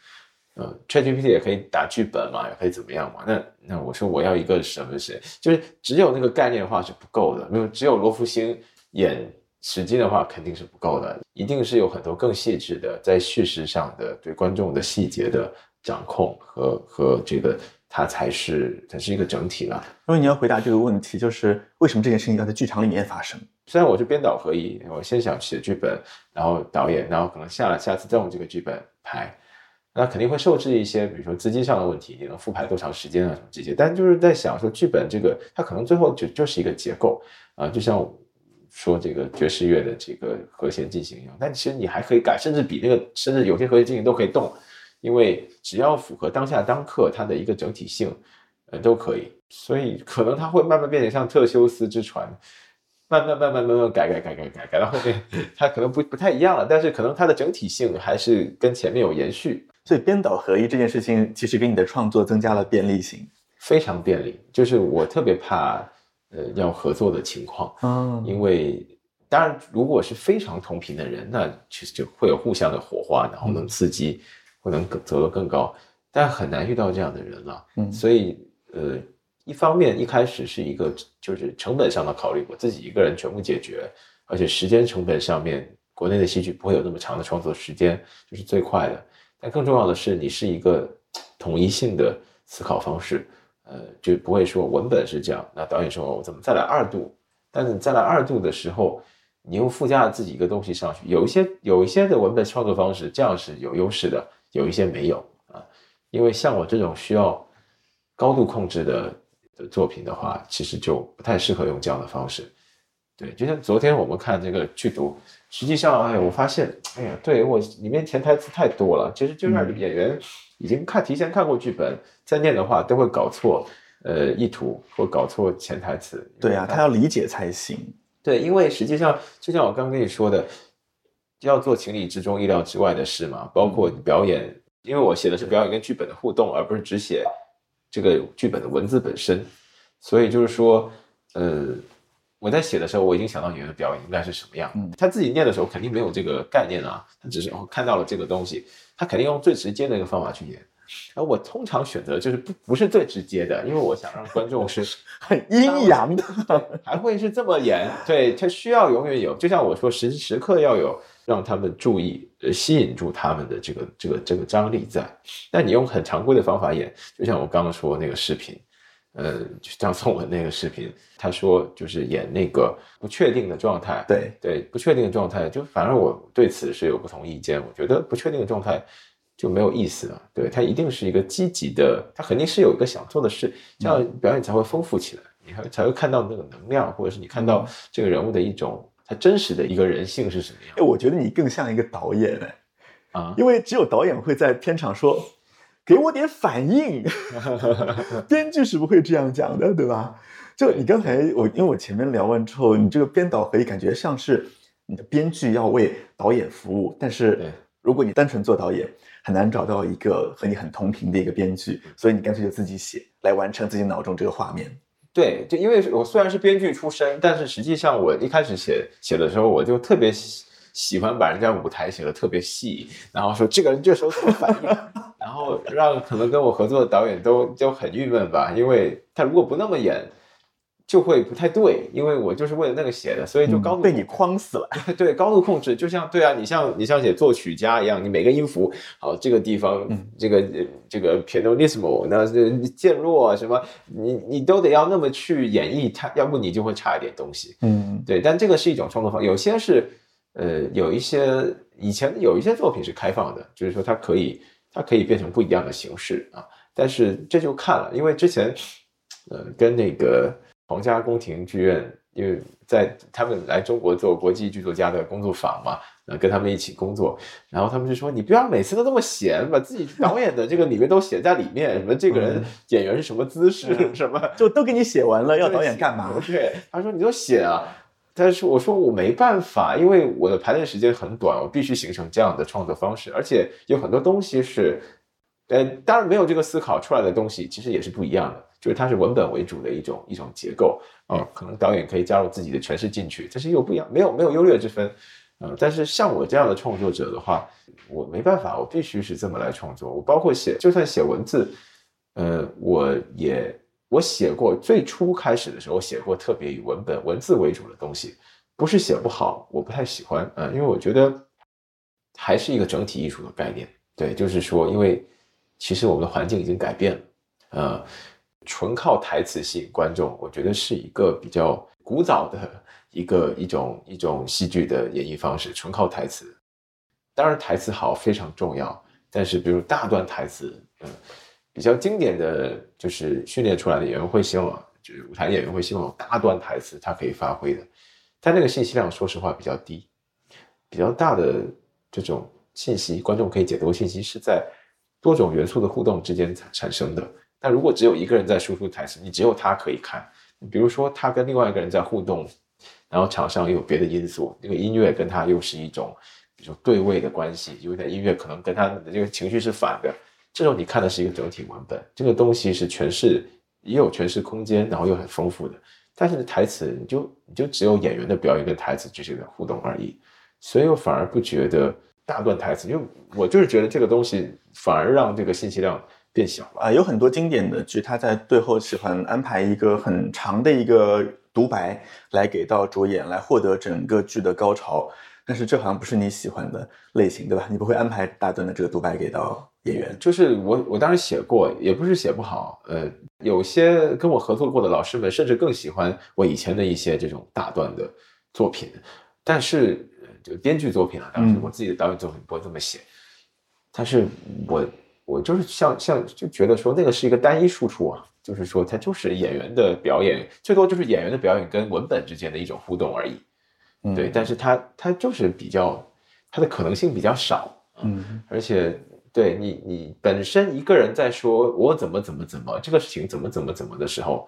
[0.57, 3.25] 嗯，ChatGPT 也可以打剧本嘛，也可以怎么样嘛？
[3.27, 8.57] 那那我说我要一个什么谁，就是只有那个概念的话是不够的，没有只有罗福星
[8.93, 9.29] 演
[9.63, 15.53] 史金的话肯定是不够的，一定是有很多更细致的在叙事上的对观众的细节的
[15.85, 17.57] 掌控和和这个
[17.89, 19.85] 它才是才是一个整体了。
[20.09, 23.39] 因为你要回答这个问题，就是为什么这件事情要在剧场里面发生？
[23.67, 25.97] 虽然我是编导合一，我先想写剧本，
[26.33, 29.33] 然后导演，然后可能下了下次再用这个剧本拍，
[29.95, 33.75] 那肯定会受制一些，比如说资金上的问题，你能复排多长时间啊什么这些。
[33.75, 37.23] 但就是在想说，剧本这个它可能最后就就是一个结构
[37.55, 38.07] 啊、就像
[38.69, 44.53] 说这个爵士乐的这个和弦进行一样，但其实你还可以改，甚至比那个甚至有些和弦进行都可以动，
[45.05, 48.11] 因为只要符合当下当刻它的一个整体性，
[48.71, 49.31] 呃都可以。
[49.51, 52.27] 所以可能它会慢慢变成像特修斯之船。
[53.07, 55.23] 慢慢慢慢慢慢改改改改改改到后面，
[55.55, 63.29] 它可能不不太一样了，但是可能它的整体性还是跟前面有延续，所以编导合一这件事情，其实给你的创作增加了便利性。
[63.59, 64.41] 非常便利。
[64.51, 65.87] 就是我特别怕
[66.31, 68.85] 呃要合作的情况，嗯因为
[69.29, 74.23] 当然如果是非常同频的人，那其实就会有互相的火花，然后能刺激，
[74.65, 75.75] 会能走得更高，
[76.11, 77.65] 但很难遇到这样的人了。
[77.77, 78.39] 嗯所以
[78.73, 78.99] 呃，
[79.45, 83.87] 一方面一开始是一个就是成本上的考虑，我自己一个人全部解决，
[84.25, 89.07] 而且时间成本上面，国内的戏剧不会有那么长的创作时间，这是最快的。
[89.39, 90.89] 但更重要的是，你是一个
[91.39, 93.29] 统一性的思考方式，
[93.65, 97.15] 呃，就不会说文本是这样，那导演说我怎么再来二度？
[97.53, 99.01] 但是你再来二度的时候，
[99.43, 105.63] 你又附加了自己一个东西上去，有一些有一些的文本创作方式这样是有优势的，有一些没有啊，
[106.11, 107.45] 因为像我这种需要
[108.17, 109.15] 高度控制的
[109.57, 112.51] 的作品的话，其实就不太适合用这样的方式。
[113.17, 115.17] 对，就像昨天我们看这个剧毒，
[115.51, 120.19] 实际上，哎，我发现，哎呀，对我里面潜台词太多了，其实就让演员
[120.59, 123.65] 已经看提前看过剧本，再念的话都会搞错，
[124.03, 126.29] 呃，意图或搞错潜台词。
[126.41, 127.79] 对啊，他要理解才行。
[128.21, 130.45] 对，因为实际上就像我刚跟你说的，
[131.49, 137.25] 要做情理之中、意料之外的事嘛，包括表演，因为我写的是表演跟剧本的互动，而不是只写
[137.91, 139.45] 这个剧本的文字本身，
[140.01, 140.91] 所以就是说，
[141.35, 141.69] 呃，
[142.39, 144.71] 我在写的时候，我已经想到演员的表演应该是什么样。
[144.75, 150.61] 嗯他自己念的时候肯定没有这个概念啊，他只是哦看到了这个东西，他肯定用最直接的一个方法去演。
[151.15, 154.85] 而我通常选择就是不不是最直接的，因为我想让观众 是
[155.21, 156.25] 很阴阳的，
[156.85, 165.05] 还会是这么演，对，它需要永远有，就像我说，时时刻要有让他们注意，呃，吸引住他们的这个这个这个张力在。
[165.51, 168.59] 但你用很常规的方法演，就像我刚刚说那个视频，
[169.13, 178.85] 呃，就张颂文那个视频，他说就是演那个不确定的状态，对对，不确定的状态，就反而我对此是有不同意见，我觉得不确定的状态。
[179.37, 180.23] 就没有意思了。
[180.33, 190.83] 对他一定是一个积极的，他肯定是有一个想做的事，这样表演才会丰富起来，你还才会看到那个能量，或者是你看到这个人物的一种他真实的一个人性是什么样哎，。
[190.83, 192.55] 我觉得你更像一个导演哎，
[193.21, 195.23] 啊，因为只有导演会在片场说
[195.85, 197.05] ：“给我点反应。
[198.29, 200.19] ”编剧是不会这样讲的，对吧？
[200.57, 204.47] 就你刚才我，因为我前面聊完之后，你这个编导可以感觉像是
[204.87, 208.89] 你的编剧要为导演服务，但是如果你单纯做导演，
[209.25, 214.71] 很难找到一个和你很同频的一个编剧，所以你干脆就自己写，来完成自己脑中这个画面。
[215.15, 224.69] 对，就因为我虽然是编剧出身，但是实际上我一开始写写的时候，我就特别喜喜欢把人家舞台写的特别细，然后说这个人这时候怎么反应，
[225.19, 230.05] 然后让可能跟我合作的导演都就很郁闷吧，因为他如果不那么演，
[230.95, 234.69] 就会不太对，因为我就是为了那个写的，所以就高度嗯被你框死了。
[234.97, 247.57] 对高度控制，就像对啊，你像你像写作曲家一样，你每个音符，好这个地方，嗯这个呃这个 pianissimo，那这渐弱啊什么，你你都得要那么去演绎它，要不你就会差一点东西。
[247.63, 249.91] 嗯对，但这个是一种创作方，有些是
[250.35, 251.45] 呃有一些
[251.77, 254.41] 以前有一些作品是开放的，就是说它可以
[254.73, 258.55] 它可以变成不一样的形式啊，但是这就看了，因为之前
[259.33, 260.33] 呃跟那个
[260.67, 267.19] 皇家宫廷剧院，因为在他们来中国做国际剧作家的工作坊嘛，呃跟他们一起工作，
[267.51, 276.13] 然后他们就说你不要每次都那么闲，把自己导演的这个里面都写在里面，什么这个人嗯演员是什么姿势，什么就都给你写完了，要导演干嘛？
[276.27, 277.63] 对，他说你就写啊，
[278.15, 284.81] 但是我说我没办法，因为我的排练时间很短，我必须形成这样的创作方式，而且有很多东西是，
[285.49, 294.91] 呃，当然没有这个思考出来的东西，其实也是不一样的，就是它是文本为主的一种一种结构啊、可能导演可以加入自己的诠释进去，但是又不一样，没有没有优劣之分。
[295.41, 297.47] 呃，但是像我这样的创作者的话，
[297.89, 299.93] 我没办法，我必须是这么来创作。
[299.93, 301.47] 我包括写，就算写文字，
[302.15, 303.55] 呃，我也
[303.91, 308.15] 我写过，最初开始的时候写过特别以文本文字为主的东西，
[308.57, 311.13] 不是写不好，我不太喜欢，呃，因为我觉得
[312.17, 313.69] 还是一个整体艺术的概念。
[313.95, 315.07] 对，就是说，因为
[315.59, 317.01] 其实我们的环境已经改变了，
[317.51, 317.85] 呃，
[318.45, 326.37] 纯靠台词吸引观众，我觉得是一个比较古早的一个一种一种戏剧的演绎方式，纯靠台词。
[327.15, 330.89] 当然，台词好非常重要，但是比如大段台词，嗯，
[331.53, 337.65] 比较经典的就是训练出来的演员会希望，就是舞台演员会希望有大段台词他可以发挥的，
[338.21, 339.89] 但那个信息量说实话比较低，
[340.69, 341.45] 比较大的
[341.91, 344.45] 这种信息，观众可以解读信息是在
[345.01, 347.09] 多种元素的互动之间产产生的。
[347.45, 350.03] 但如果只有一个人在输出台词，你只有他可以看，
[350.51, 352.27] 比如说他跟另外一个人在互动，
[352.89, 355.95] 然后场上又有别的因素，那个音乐跟他又是一种，
[356.35, 359.95] 比如说对位的关系，有点音乐可能跟他的这个情绪是反的，
[360.33, 363.23] 这种你看的是一个整体文本，这个东西是诠释
[363.61, 365.55] 也有诠释空间，然后又很丰富的。
[365.95, 370.01] 但是台词你就你就只有演员的表演跟台词之间的互动而已，
[370.41, 371.75] 所以我反而不觉得
[372.07, 372.83] 大段台词，因为
[373.15, 375.79] 我就是觉得这个东西反而让这个信息量
[376.15, 376.63] 变小了。
[376.63, 384.89] 啊、有很多经典的剧，他在最后喜欢安排一个很长的一个独白来给到主演，来获得整个剧的高潮。
[385.27, 387.47] 但是这好像不是你喜欢的类型，对吧？
[387.51, 389.97] 你不会安排大段的这个独白给到演员。
[389.99, 392.87] 就是我我当时写过，也不是写不好，呃，
[393.21, 397.91] 有些跟我合作过的老师们甚至更喜欢我以前的一些这种大段的
[398.35, 398.71] 作品，
[399.25, 402.81] 但是呃就编剧作品啊，当时嗯我自己的导演作品不会这么写，
[403.73, 404.07] 但是
[404.47, 404.63] 我
[405.05, 413.21] 我就是像像就觉得说那个是一个单一输出啊，就是说它就是演员的表演，最多就是演员的表演跟文本之间的一种互动而已，
[413.83, 413.95] 嗯。
[413.95, 415.85] 对，但是它它就是比较
[416.31, 418.23] 它的可能性比较少，嗯。
[418.29, 418.81] 而且
[419.13, 424.27] 对你，你本身一个人在说我怎么怎么怎么这个事情怎么怎么怎么的时候，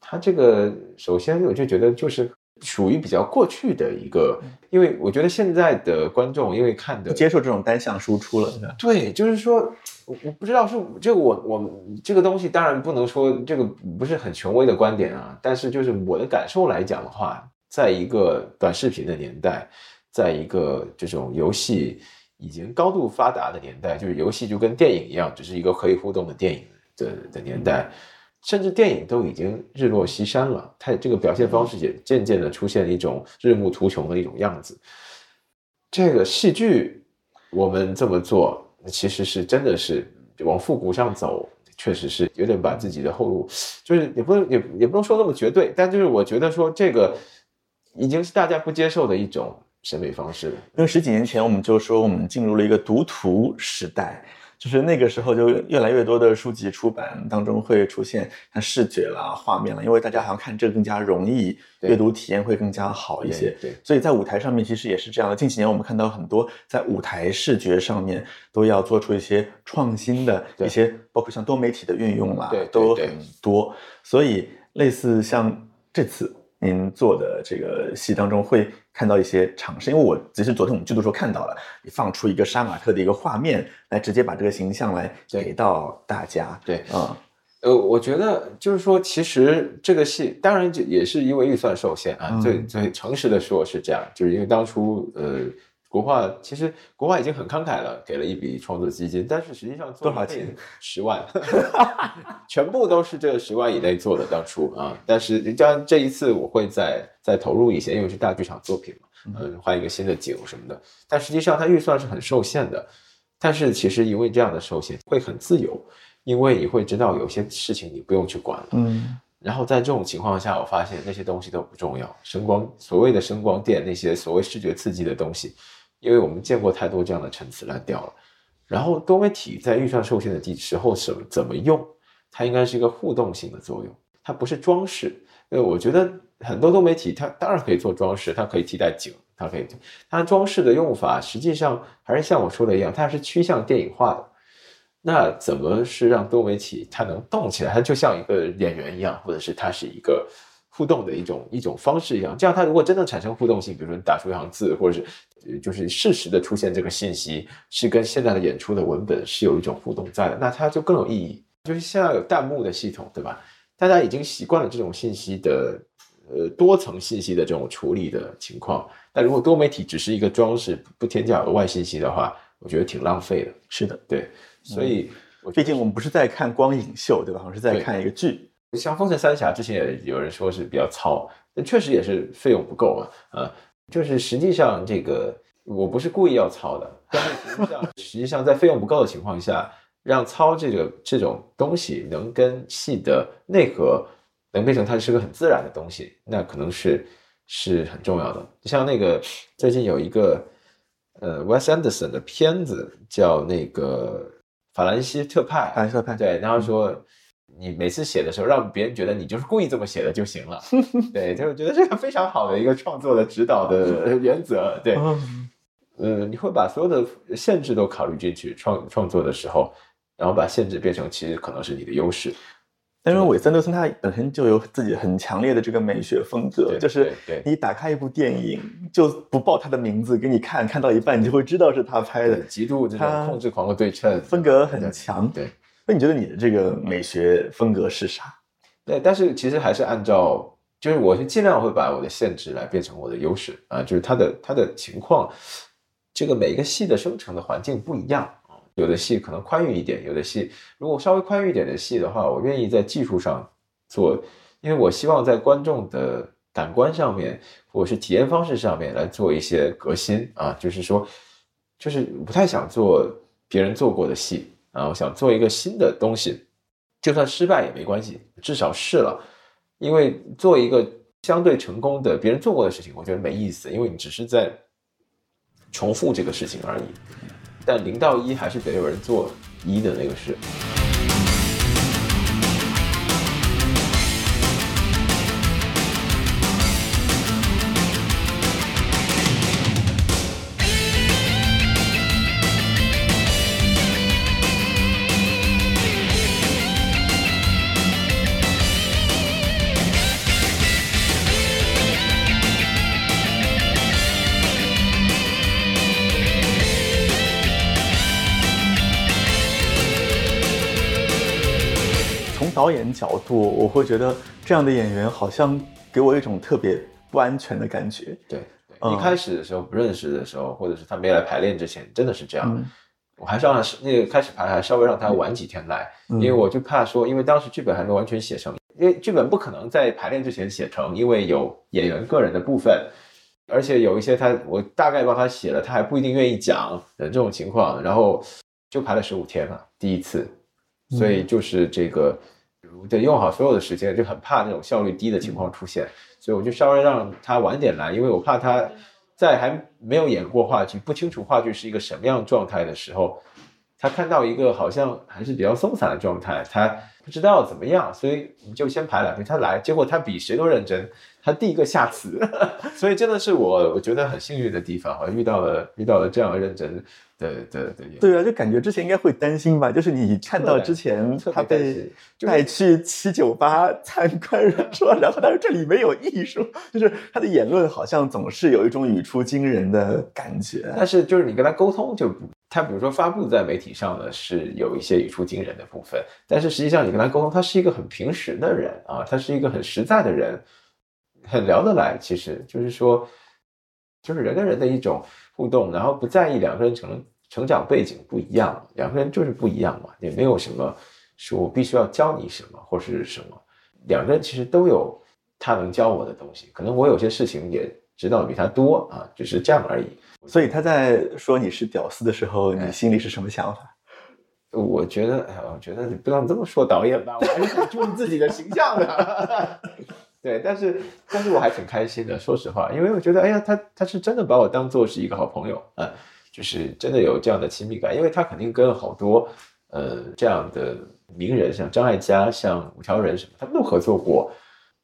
[0.00, 4.40] 他这个首先我就觉得就是属于比较过去的一个，
[4.70, 9.72] 因为我觉得现在的观众因为看的不接受这种单向输出了，对就是说，
[10.06, 11.70] 我我不知道是这个我我
[12.02, 13.64] 这个东西当然不能说这个
[13.98, 19.68] 不是很权威的观点啊，但是就是我的感受来讲的话，在一个短视频的年代，
[20.10, 22.00] 在一个这种游戏
[22.38, 26.62] 已经高度发达的年代，就是游戏就跟电影一样，只是一个可以互动的电影
[26.96, 27.90] 的的年代。
[28.44, 34.78] 甚至电影都已经日落西山了，它这个表现方式也渐渐的出现一种日暮途穷的一种样子。
[35.90, 37.02] 这个戏剧，
[37.50, 40.06] 我们这么做，其实是真的是
[40.40, 43.48] 往复古上走，确实是有点把自己的后路，
[43.84, 47.16] 就是也不能也也不能说那么绝对，但就是我觉得说这个
[47.94, 50.52] 已经是大家不接受的一种审美方式了。
[50.76, 54.24] 因为十几年前我们就说我们进入了一个读图时代，
[54.58, 63.50] 就是那个时候就越来越多的书籍出版当中会出现像视觉啦、画面啦，因为大家好像看这个更加容易，阅读体验会更加好一些。
[63.60, 65.36] 对对所以在舞台上面其实也是这样的。
[65.36, 73.72] 近几年我们看到很多在舞台视觉上面都要做出一些创新的一些，包括像多媒体的运用啦，对对对都很多。
[74.02, 79.90] 所以类似像这次您做的这个戏当中，会看到一些尝试。
[79.90, 86.58] 因为我其实昨天我们剧组时候看到了，你放出一个杀马特的一个画面，来直接把这个形象来给到大家。
[86.64, 87.08] 对嗯，
[87.62, 95.40] 呃，我觉得就是说，其实这个戏当然就也是因为预算受限啊，嗯最最诚实的说是这样，就是因为当初呃，
[95.88, 100.54] 国画其实国画已经很慷慨了，给了一笔创作基金，但是实际上做多少钱？
[100.80, 101.26] 十万，
[102.48, 112.86] 全部都是这个十万以内做的当初啊，但是当然这一次我会再再投入一些，因为是大剧场作品嘛，嗯，换一个新的景什么的，但实际上它预算是很受限的，
[113.38, 115.80] 但是其实因为这样的受限会很自由。
[116.24, 125.54] 因为你会知道有些事情你不用去管了，嗯，然后在这种情况下，我发现那些东西都不重要，声光所谓的声光电那些所谓视觉刺激的东西，
[126.00, 128.12] 因为我们见过太多这样的陈词滥调了。
[128.66, 131.84] 然后多媒体在预算受限的地时候怎么怎么用，
[132.30, 135.14] 它应该是一个互动性的作用，它不是装饰。
[135.48, 139.66] 呃我觉得很多多媒体它当然可以做装饰，它可以替代景，它可以，
[140.10, 144.24] 它装饰的用法实际上还是像我说的一样，它是趋向电影化的。
[145.00, 147.72] 那怎么是让多媒体它能动起来？
[147.72, 150.26] 它就像一个演员一样，或者是它是一个
[150.68, 152.36] 互动的一种一种方式一样。
[152.36, 155.06] 这样它如果真的产生互动性，比如说你打出一行字，或者是
[155.62, 161.44] 就是适时的出现这个信息，是跟现在的演出的文本是有一种互动在的，那它就更有意义。
[161.64, 163.40] 就是现在有弹幕的系统，对吧？
[163.76, 165.80] 大家已经习惯了这种信息的
[166.30, 168.88] 呃多层信息的这种处理的情况。
[169.12, 173.52] 但如果多媒体只是一个装饰，不添加额外信息的话，我觉得挺浪费的。
[173.68, 174.28] 是的，对，
[174.62, 175.10] 所以
[175.42, 177.40] 我毕竟我们不是在看光影秀，对吧？
[177.44, 178.50] 我们是在看一个剧。
[178.72, 182.98] 像《封神三侠》之前也有人说是比较糙，但确实也是费用不够
[183.30, 183.40] 啊。
[183.40, 183.52] 啊，
[183.90, 185.34] 就是实际上这个
[185.64, 189.70] 我不是故意要操的，但是实际上 实际上在费用不够的情况下，
[190.02, 194.06] 让操这个这种东西能跟戏的内核
[194.52, 197.06] 能变成它是个很自然的东西，那可能是
[197.46, 198.46] 是很重要的。
[198.64, 199.20] 像那个
[199.56, 200.42] 最近有一个
[201.20, 204.26] 呃 Wes Anderson 的片子叫那个
[204.72, 206.94] 法兰西特派，法兰西特派对，然后说
[207.58, 210.62] 你每次写的时候，让别人觉得你就是故意这么写的就行了。
[211.12, 214.80] 对，就我觉得这个非常好的一个创作的指导的原则。
[214.84, 215.48] 对，嗯
[215.96, 219.72] 呃，你会把所有的限制都考虑进去，创创作的时候，
[220.16, 222.32] 然后把限制变成其实可能是你的优势。
[223.02, 227.12] 但是韦斯安德森他本身就有自己很强烈的这个美学风格，对就是
[227.44, 228.60] 你打开一部电影
[228.92, 235.28] 就不报他的名字给你看，看到一半你就会知道是他拍的，，极度这种控制狂的对称，风格很强。
[235.28, 235.50] 对。
[235.88, 238.24] 那你觉得你的这个美学风格是啥？
[238.84, 245.32] 对，但是其实还是按照，就是我是尽量会把我的限制来变成我的优势啊，就是它的它的情况，
[246.12, 253.48] 这个每个戏的生成的环境不一样啊，有的戏可能宽裕一点，有的戏如果稍微宽裕一点的戏的话，我愿意在技术上
[253.88, 254.22] 做，
[254.60, 261.08] 因为我希望在观众的感官上面或者是体验方式上面来做一些革新啊，就是说，
[261.78, 263.10] 就是不太想做
[263.48, 266.44] 别人做过的戏啊，我想做一个新的东西。
[267.00, 269.24] 就算失败也没关系，至少试了。
[269.78, 270.84] 因为做一个
[271.22, 274.52] 相对成功的别人做过的事情，我觉得没意思，因为你只是在
[275.70, 276.82] 重复这个事情而已。
[277.64, 279.30] 但零到一还是得有人做
[279.64, 280.36] 一的那个事。
[312.68, 314.14] 导演角度，我会觉得
[314.44, 315.58] 这样的演员好像
[315.90, 316.78] 给我一种特别
[317.10, 318.14] 不安全的感觉。
[318.28, 318.40] 对，
[318.80, 318.92] 嗯。
[318.92, 322.54] 一开始的时候不认识的时候，或者是他没来排练之前，真的是这样。
[322.54, 322.62] 嗯。
[323.16, 326.20] 我还是让他那个开始排，还稍微让他晚几天来，嗯。
[326.20, 332.86] 因为我就怕说，因为当时剧本还没完全写成，因为剧本不可能在排练之前写成，因为有演员个人的部分，
[333.50, 338.22] 而且有一些他我大概帮他写了，他还不一定愿意讲的这种情况，然后
[338.68, 340.28] 就排了十五天了，第一次，
[340.90, 342.16] 所以就是这个
[342.88, 345.86] 得用好所有的时间，就很怕那种效率低的情况出现，
[346.18, 348.68] 所以我就稍微让他晚点来，因为我怕他
[349.14, 353.22] 在还没有演过话剧，不清楚话剧是一个什么样状态的时候，
[353.78, 360.90] 他看到一个好像还是比较松散的状态，他不知道怎么样，所以我们就先排两天，他来，结果他比谁都认真，
[361.22, 362.20] 他第一个下词，
[362.74, 366.84] 所以真的是我我觉得很幸运的地方，我遇到了遇到了这样认真
[367.18, 368.00] 的的的演员。
[368.00, 380.72] 对啊，就感觉之前应该会担心吧，就是你看到之前他被就带去七九八参观人说， 然后但是这里没有艺术，就是他的言论好像总是有一种语出惊人的感觉。
[380.76, 390.40] 但是就是你跟他沟通就不，他比如说发布在媒体上呢是有一些语出惊人的部分，但是实际上你跟他沟通，他是一个很平实的人啊，他是一个很实在的人，
[391.26, 391.98] 很聊得来。
[392.00, 393.06] 其实就是说，
[394.02, 395.04] 就是人跟人的一种
[395.38, 400.74] 互动，然后不在意两个人成成长背景不一样，两个人就是不一样嘛，也没有什么
[401.16, 403.40] 说我必须要教你什么或是什么，
[403.86, 405.00] 两个人其实都有
[405.38, 409.86] 他能教我的东西，可能我有些事情也知道的比他多啊，只是这样而已。
[410.26, 413.60] 所以他在说你是屌丝的时候，哎你心里是什么想法？
[414.50, 419.60] 我觉得，哎呀，我觉得你不能这么说导演吧，我还是很注意自己的形象的。
[420.20, 425.88] 对，但是但是我还挺开心的，说实话，因为我觉得，哎呀，他他是真的把我当做是一个好朋友，啊，
[426.32, 429.28] 就是真的有这样的亲密感，因为他肯定跟好多
[429.70, 430.76] 呃这样的
[431.14, 434.30] 名人，像张艾嘉、像五条人什么，他们都合作过，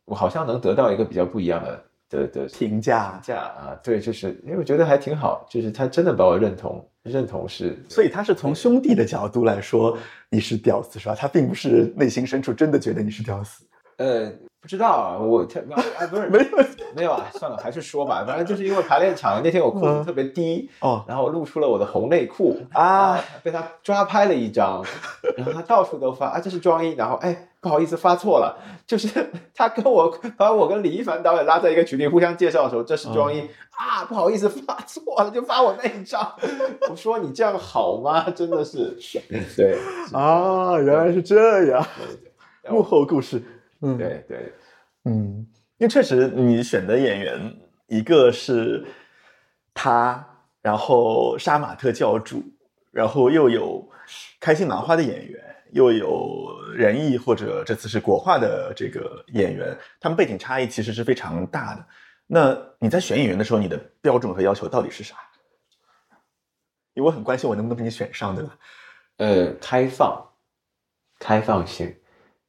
[0.05, 3.21] 我好像能得到一个比较不一样的的的评价。
[3.21, 9.99] 价啊，对，就是因为我觉得还挺好，就是他真的把我认同认同是，所以他是从兄弟的角度来说
[10.31, 11.15] 你是屌丝是吧？
[11.15, 13.67] 他并不是内心深处真的觉得你是屌丝。
[13.99, 14.33] 呃，
[14.65, 16.45] 不知道啊，我他啊不是 没有。
[16.97, 21.05] 没有啊，算了，还是说吧，反正就是因为排练场那天我裤子特别低，哦。
[21.07, 24.83] 然后露出了我的红内裤啊，被他抓拍了一张，
[25.37, 28.57] 然后他到处都发啊，这是装衣，然后哎不好意思发错了，
[28.87, 29.09] 就是
[29.55, 33.41] 他跟我把我跟李一凡导演拉在一个群里互相介绍的时候，这是装衣、
[33.73, 36.33] 啊，不好意思发错了，就发我那一张，
[36.89, 38.31] 我说你这样好吗？
[38.31, 38.97] 真的是，
[39.57, 39.77] 对
[40.13, 41.85] 啊，原来是这样，
[42.71, 43.43] 幕后故事。
[43.85, 44.53] 嗯，对对。
[45.05, 45.47] 嗯，
[45.79, 47.55] 因为确实你选的演员，
[47.87, 48.85] 一个是
[49.75, 50.27] 他，
[50.63, 52.43] 然后杀马特教主，
[52.91, 53.87] 然后又有
[54.41, 61.87] 开心麻花的演员，又有仁义或者这次是国画的这个演员，他们背景差异其实是非常大的。
[62.27, 65.17] 那你在选演员的时候，你的标准和要求到底是啥？
[66.95, 68.57] 因为我很关心我能不能被你选上，对吧？
[69.19, 70.25] 呃，开放，
[71.19, 71.95] 开放性，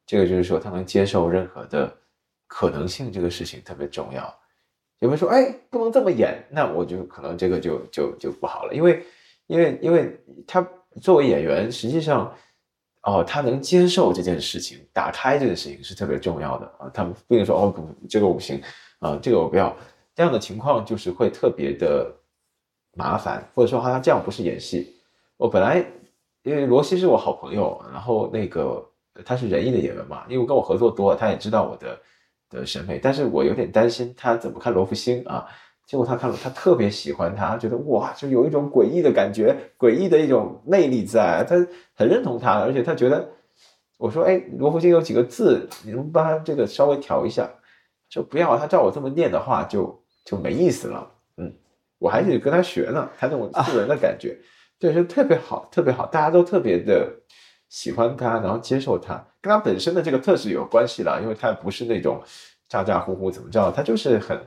[0.06, 1.92] 这个就是说他能接受任何的
[2.46, 4.32] 可能性，这个事情特别重要。
[5.00, 9.04] 有人说，哎，不能这么演，那我就可能这个就就就不好了，因为
[9.46, 10.66] 因为因为他
[11.02, 12.34] 作为演员，实际上，
[13.02, 16.90] 哦，他能接受这件事情，打开这件事情是特别重要的啊。
[16.94, 18.62] 他们不能说，哦，不，这个我不行
[19.00, 19.76] 啊，这个我不要，
[20.14, 22.10] 这样的情况就是会特别的
[22.94, 24.96] 麻烦，或者说他这样不是演戏。
[25.36, 25.84] 我本来
[26.42, 28.82] 因为罗西是我好朋友，然后那个
[29.24, 31.98] 他是仁义的演员嘛，因为我跟我合作多了，他也知道我的
[32.50, 35.46] 的审美，但是我有点担心他怎么看罗福星啊。
[35.86, 41.54] 结果他看了，他特别喜欢他，觉得哇，就有一种诡异的感觉，诡异的一种魅力在，他
[41.94, 43.28] 很认同他，而且他觉得，
[43.96, 47.48] 我说，哎，罗福星有几个字，你能帮他这个稍微调一下？
[48.08, 51.08] 就不要他照我这么念的话，就就没意思了。
[51.36, 51.54] 嗯，
[51.98, 54.36] 我还得跟他学呢，他那种素人的感觉。
[54.80, 57.08] 对，就特别好，特别好，大家都特别的
[57.68, 62.22] 喜欢他，然后接受他，跟他本身的这个特质有关系了，因为他不是那种
[62.68, 64.40] 咋咋呼呼怎么着，他就是很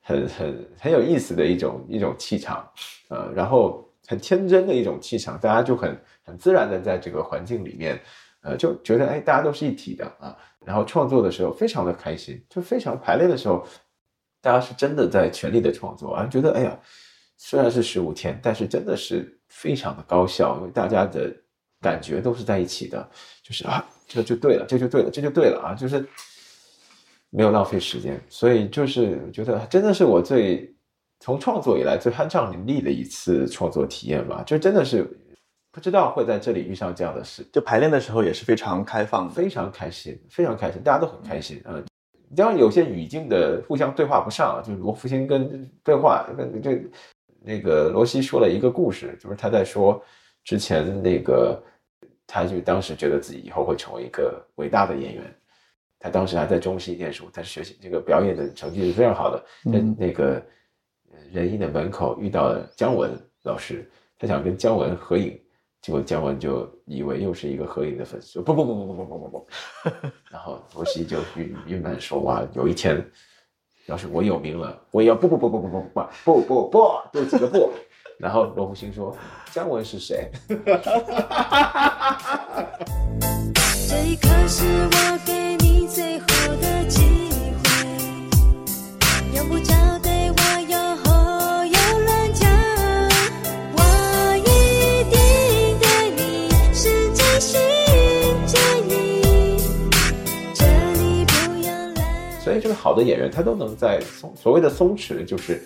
[0.00, 2.68] 很很很有意思的一种一种气场，
[3.08, 8.00] 呃，然后很天真的一种气场，大家就很很自然的在这个环境里面，
[8.42, 13.66] 呃，就觉得哎，大家都是一体的啊，然后创作的时候非常的开心，就非常排练的时候，
[14.40, 16.78] 大家是真的在全力的创作啊，觉得哎呀。
[17.44, 21.28] 虽然是十五天，但是真的是非常的高效，因为大家的
[21.82, 23.06] 感觉都是在一起的，
[23.42, 26.06] 就是啊，这就对了，这就对了，这就对了啊，就是
[27.30, 30.74] 没有浪费时间，所以就是我觉得真的是我最
[31.20, 35.06] 从创作以来最酣畅淋漓的一次创作体验吧，就真的是
[35.70, 39.34] 不知道会在这里遇上这样的事，就排练的时候也是非常开放的。
[39.34, 41.84] 非常开心，非常开心，大家都很开心，嗯。
[42.34, 46.82] 当然有些语境的互相对话不上，就是罗福星跟对话跟这
[47.44, 50.02] 那个罗西说了一个故事，就是他在说
[50.42, 51.62] 之前那个，
[52.34, 55.22] 他就当时觉得自己以后会成为一个伟大的演员，
[55.98, 59.38] 他当时还在中戏念书，他学习这个表演的成绩是非常好的，
[59.70, 59.94] 在嗯。
[59.98, 60.42] 那个
[61.30, 63.10] 仁义的门口遇到了姜文
[63.42, 63.86] 老师，
[64.18, 65.38] 他想跟姜文合影，
[65.82, 69.48] 结果姜文就以为又是一个合影的粉丝，说不不不不不不不不不，
[70.32, 73.04] 然后罗西就郁郁闷说哇，有一天
[73.88, 77.70] 要是我有名了，我也要不不不不不不不不不不多几个不。
[78.22, 79.16] 然后罗福星说
[79.50, 80.30] ：“姜文是谁？”
[83.88, 86.26] 这一刻是我给你最后
[86.60, 87.00] 的机
[87.64, 87.66] 会，
[89.34, 90.36] 用不着对我
[90.70, 92.48] 有吼有乱讲，
[93.74, 93.80] 我
[94.38, 95.18] 一定
[95.80, 97.58] 对你是真心
[98.46, 98.54] 真
[98.88, 99.58] 意，
[100.54, 101.32] 这里不
[101.66, 102.38] 要来。
[102.38, 105.60] 所以，这个好的演员，他都能在松所谓的松弛，就是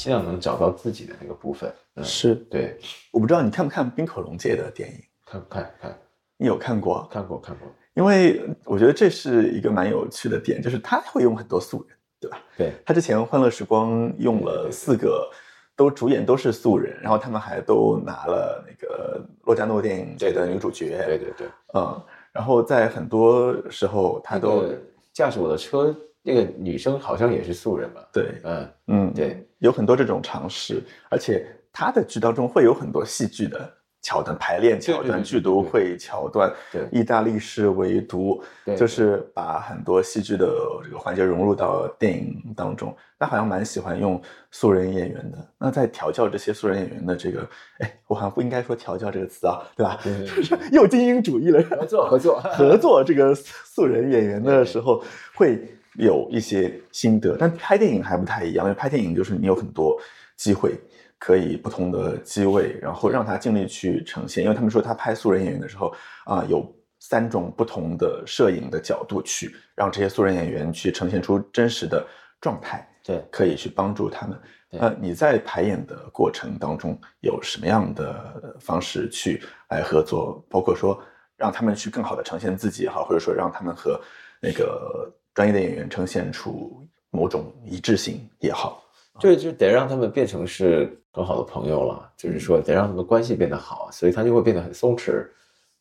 [0.00, 1.70] 尽量能找到自己的那个部分。
[2.02, 2.78] 是对，
[3.12, 4.96] 我不知道你看不看冰口龙介的电影？
[5.26, 5.98] 看看看。
[6.38, 7.06] 你有看过？
[7.12, 12.38] 看过看过，因为我觉得这是一个蛮有趣的点，就是他会用很多素人，对吧？
[12.56, 15.30] 对他之前《欢乐时光》用了四个，
[15.76, 20.96] 都主演都是素人，然后他们还都拿了那个洛迦诺电影节的女主角。
[21.04, 24.64] 对对对，嗯，然后在很多时候他都
[25.12, 28.08] 驾驶我的车，那个女生好像也是素人吧？
[28.14, 33.74] 对，嗯嗯，对，有很多这种尝试，而且他的剧当中会有很多戏剧的。
[34.02, 38.42] 桥段排练桥段、剧毒会桥段，对，意大利式围读，
[38.74, 40.46] 就是把很多戏剧的
[40.82, 42.96] 这个环节融入到电影当中。
[43.18, 44.18] 他好像蛮喜欢用
[44.50, 45.46] 素人演员的。
[45.58, 47.46] 那在调教这些素人演员的这个，
[47.80, 50.00] 哎，我好像不应该说调教这个词啊，对吧？
[50.02, 51.62] 就是又精英主义了。
[51.64, 55.04] 合作合作 合作这个素人演员的时候，
[55.34, 55.62] 会
[55.96, 57.36] 有一些心得。
[57.38, 60.00] 但拍电影还不太一样，因为拍电影就是你有很多
[60.36, 60.78] 机会。
[61.22, 64.42] 可以不同的机位，然后让他尽力去呈现。
[64.42, 66.66] 因为他们说他拍素人演员的时候啊，有
[66.98, 72.02] 三种不同的摄影的角度去让这些素人演员去呈现出真实的
[72.40, 72.88] 状态。
[73.04, 74.40] 对，可以去帮助他们。
[74.70, 80.42] 呃，你在排演的过程当中有什么样的方式去来合作？
[80.48, 80.98] 包括说
[81.36, 84.00] 让他们去更好的呈现自己也好，或者说让他们和
[84.40, 88.84] 那个专业的演员呈现出某种一致性也好。
[89.18, 95.26] 就，就得让他们变成是很好的朋友了，就是说得让他们关系变得好，所以他就会变得很松弛，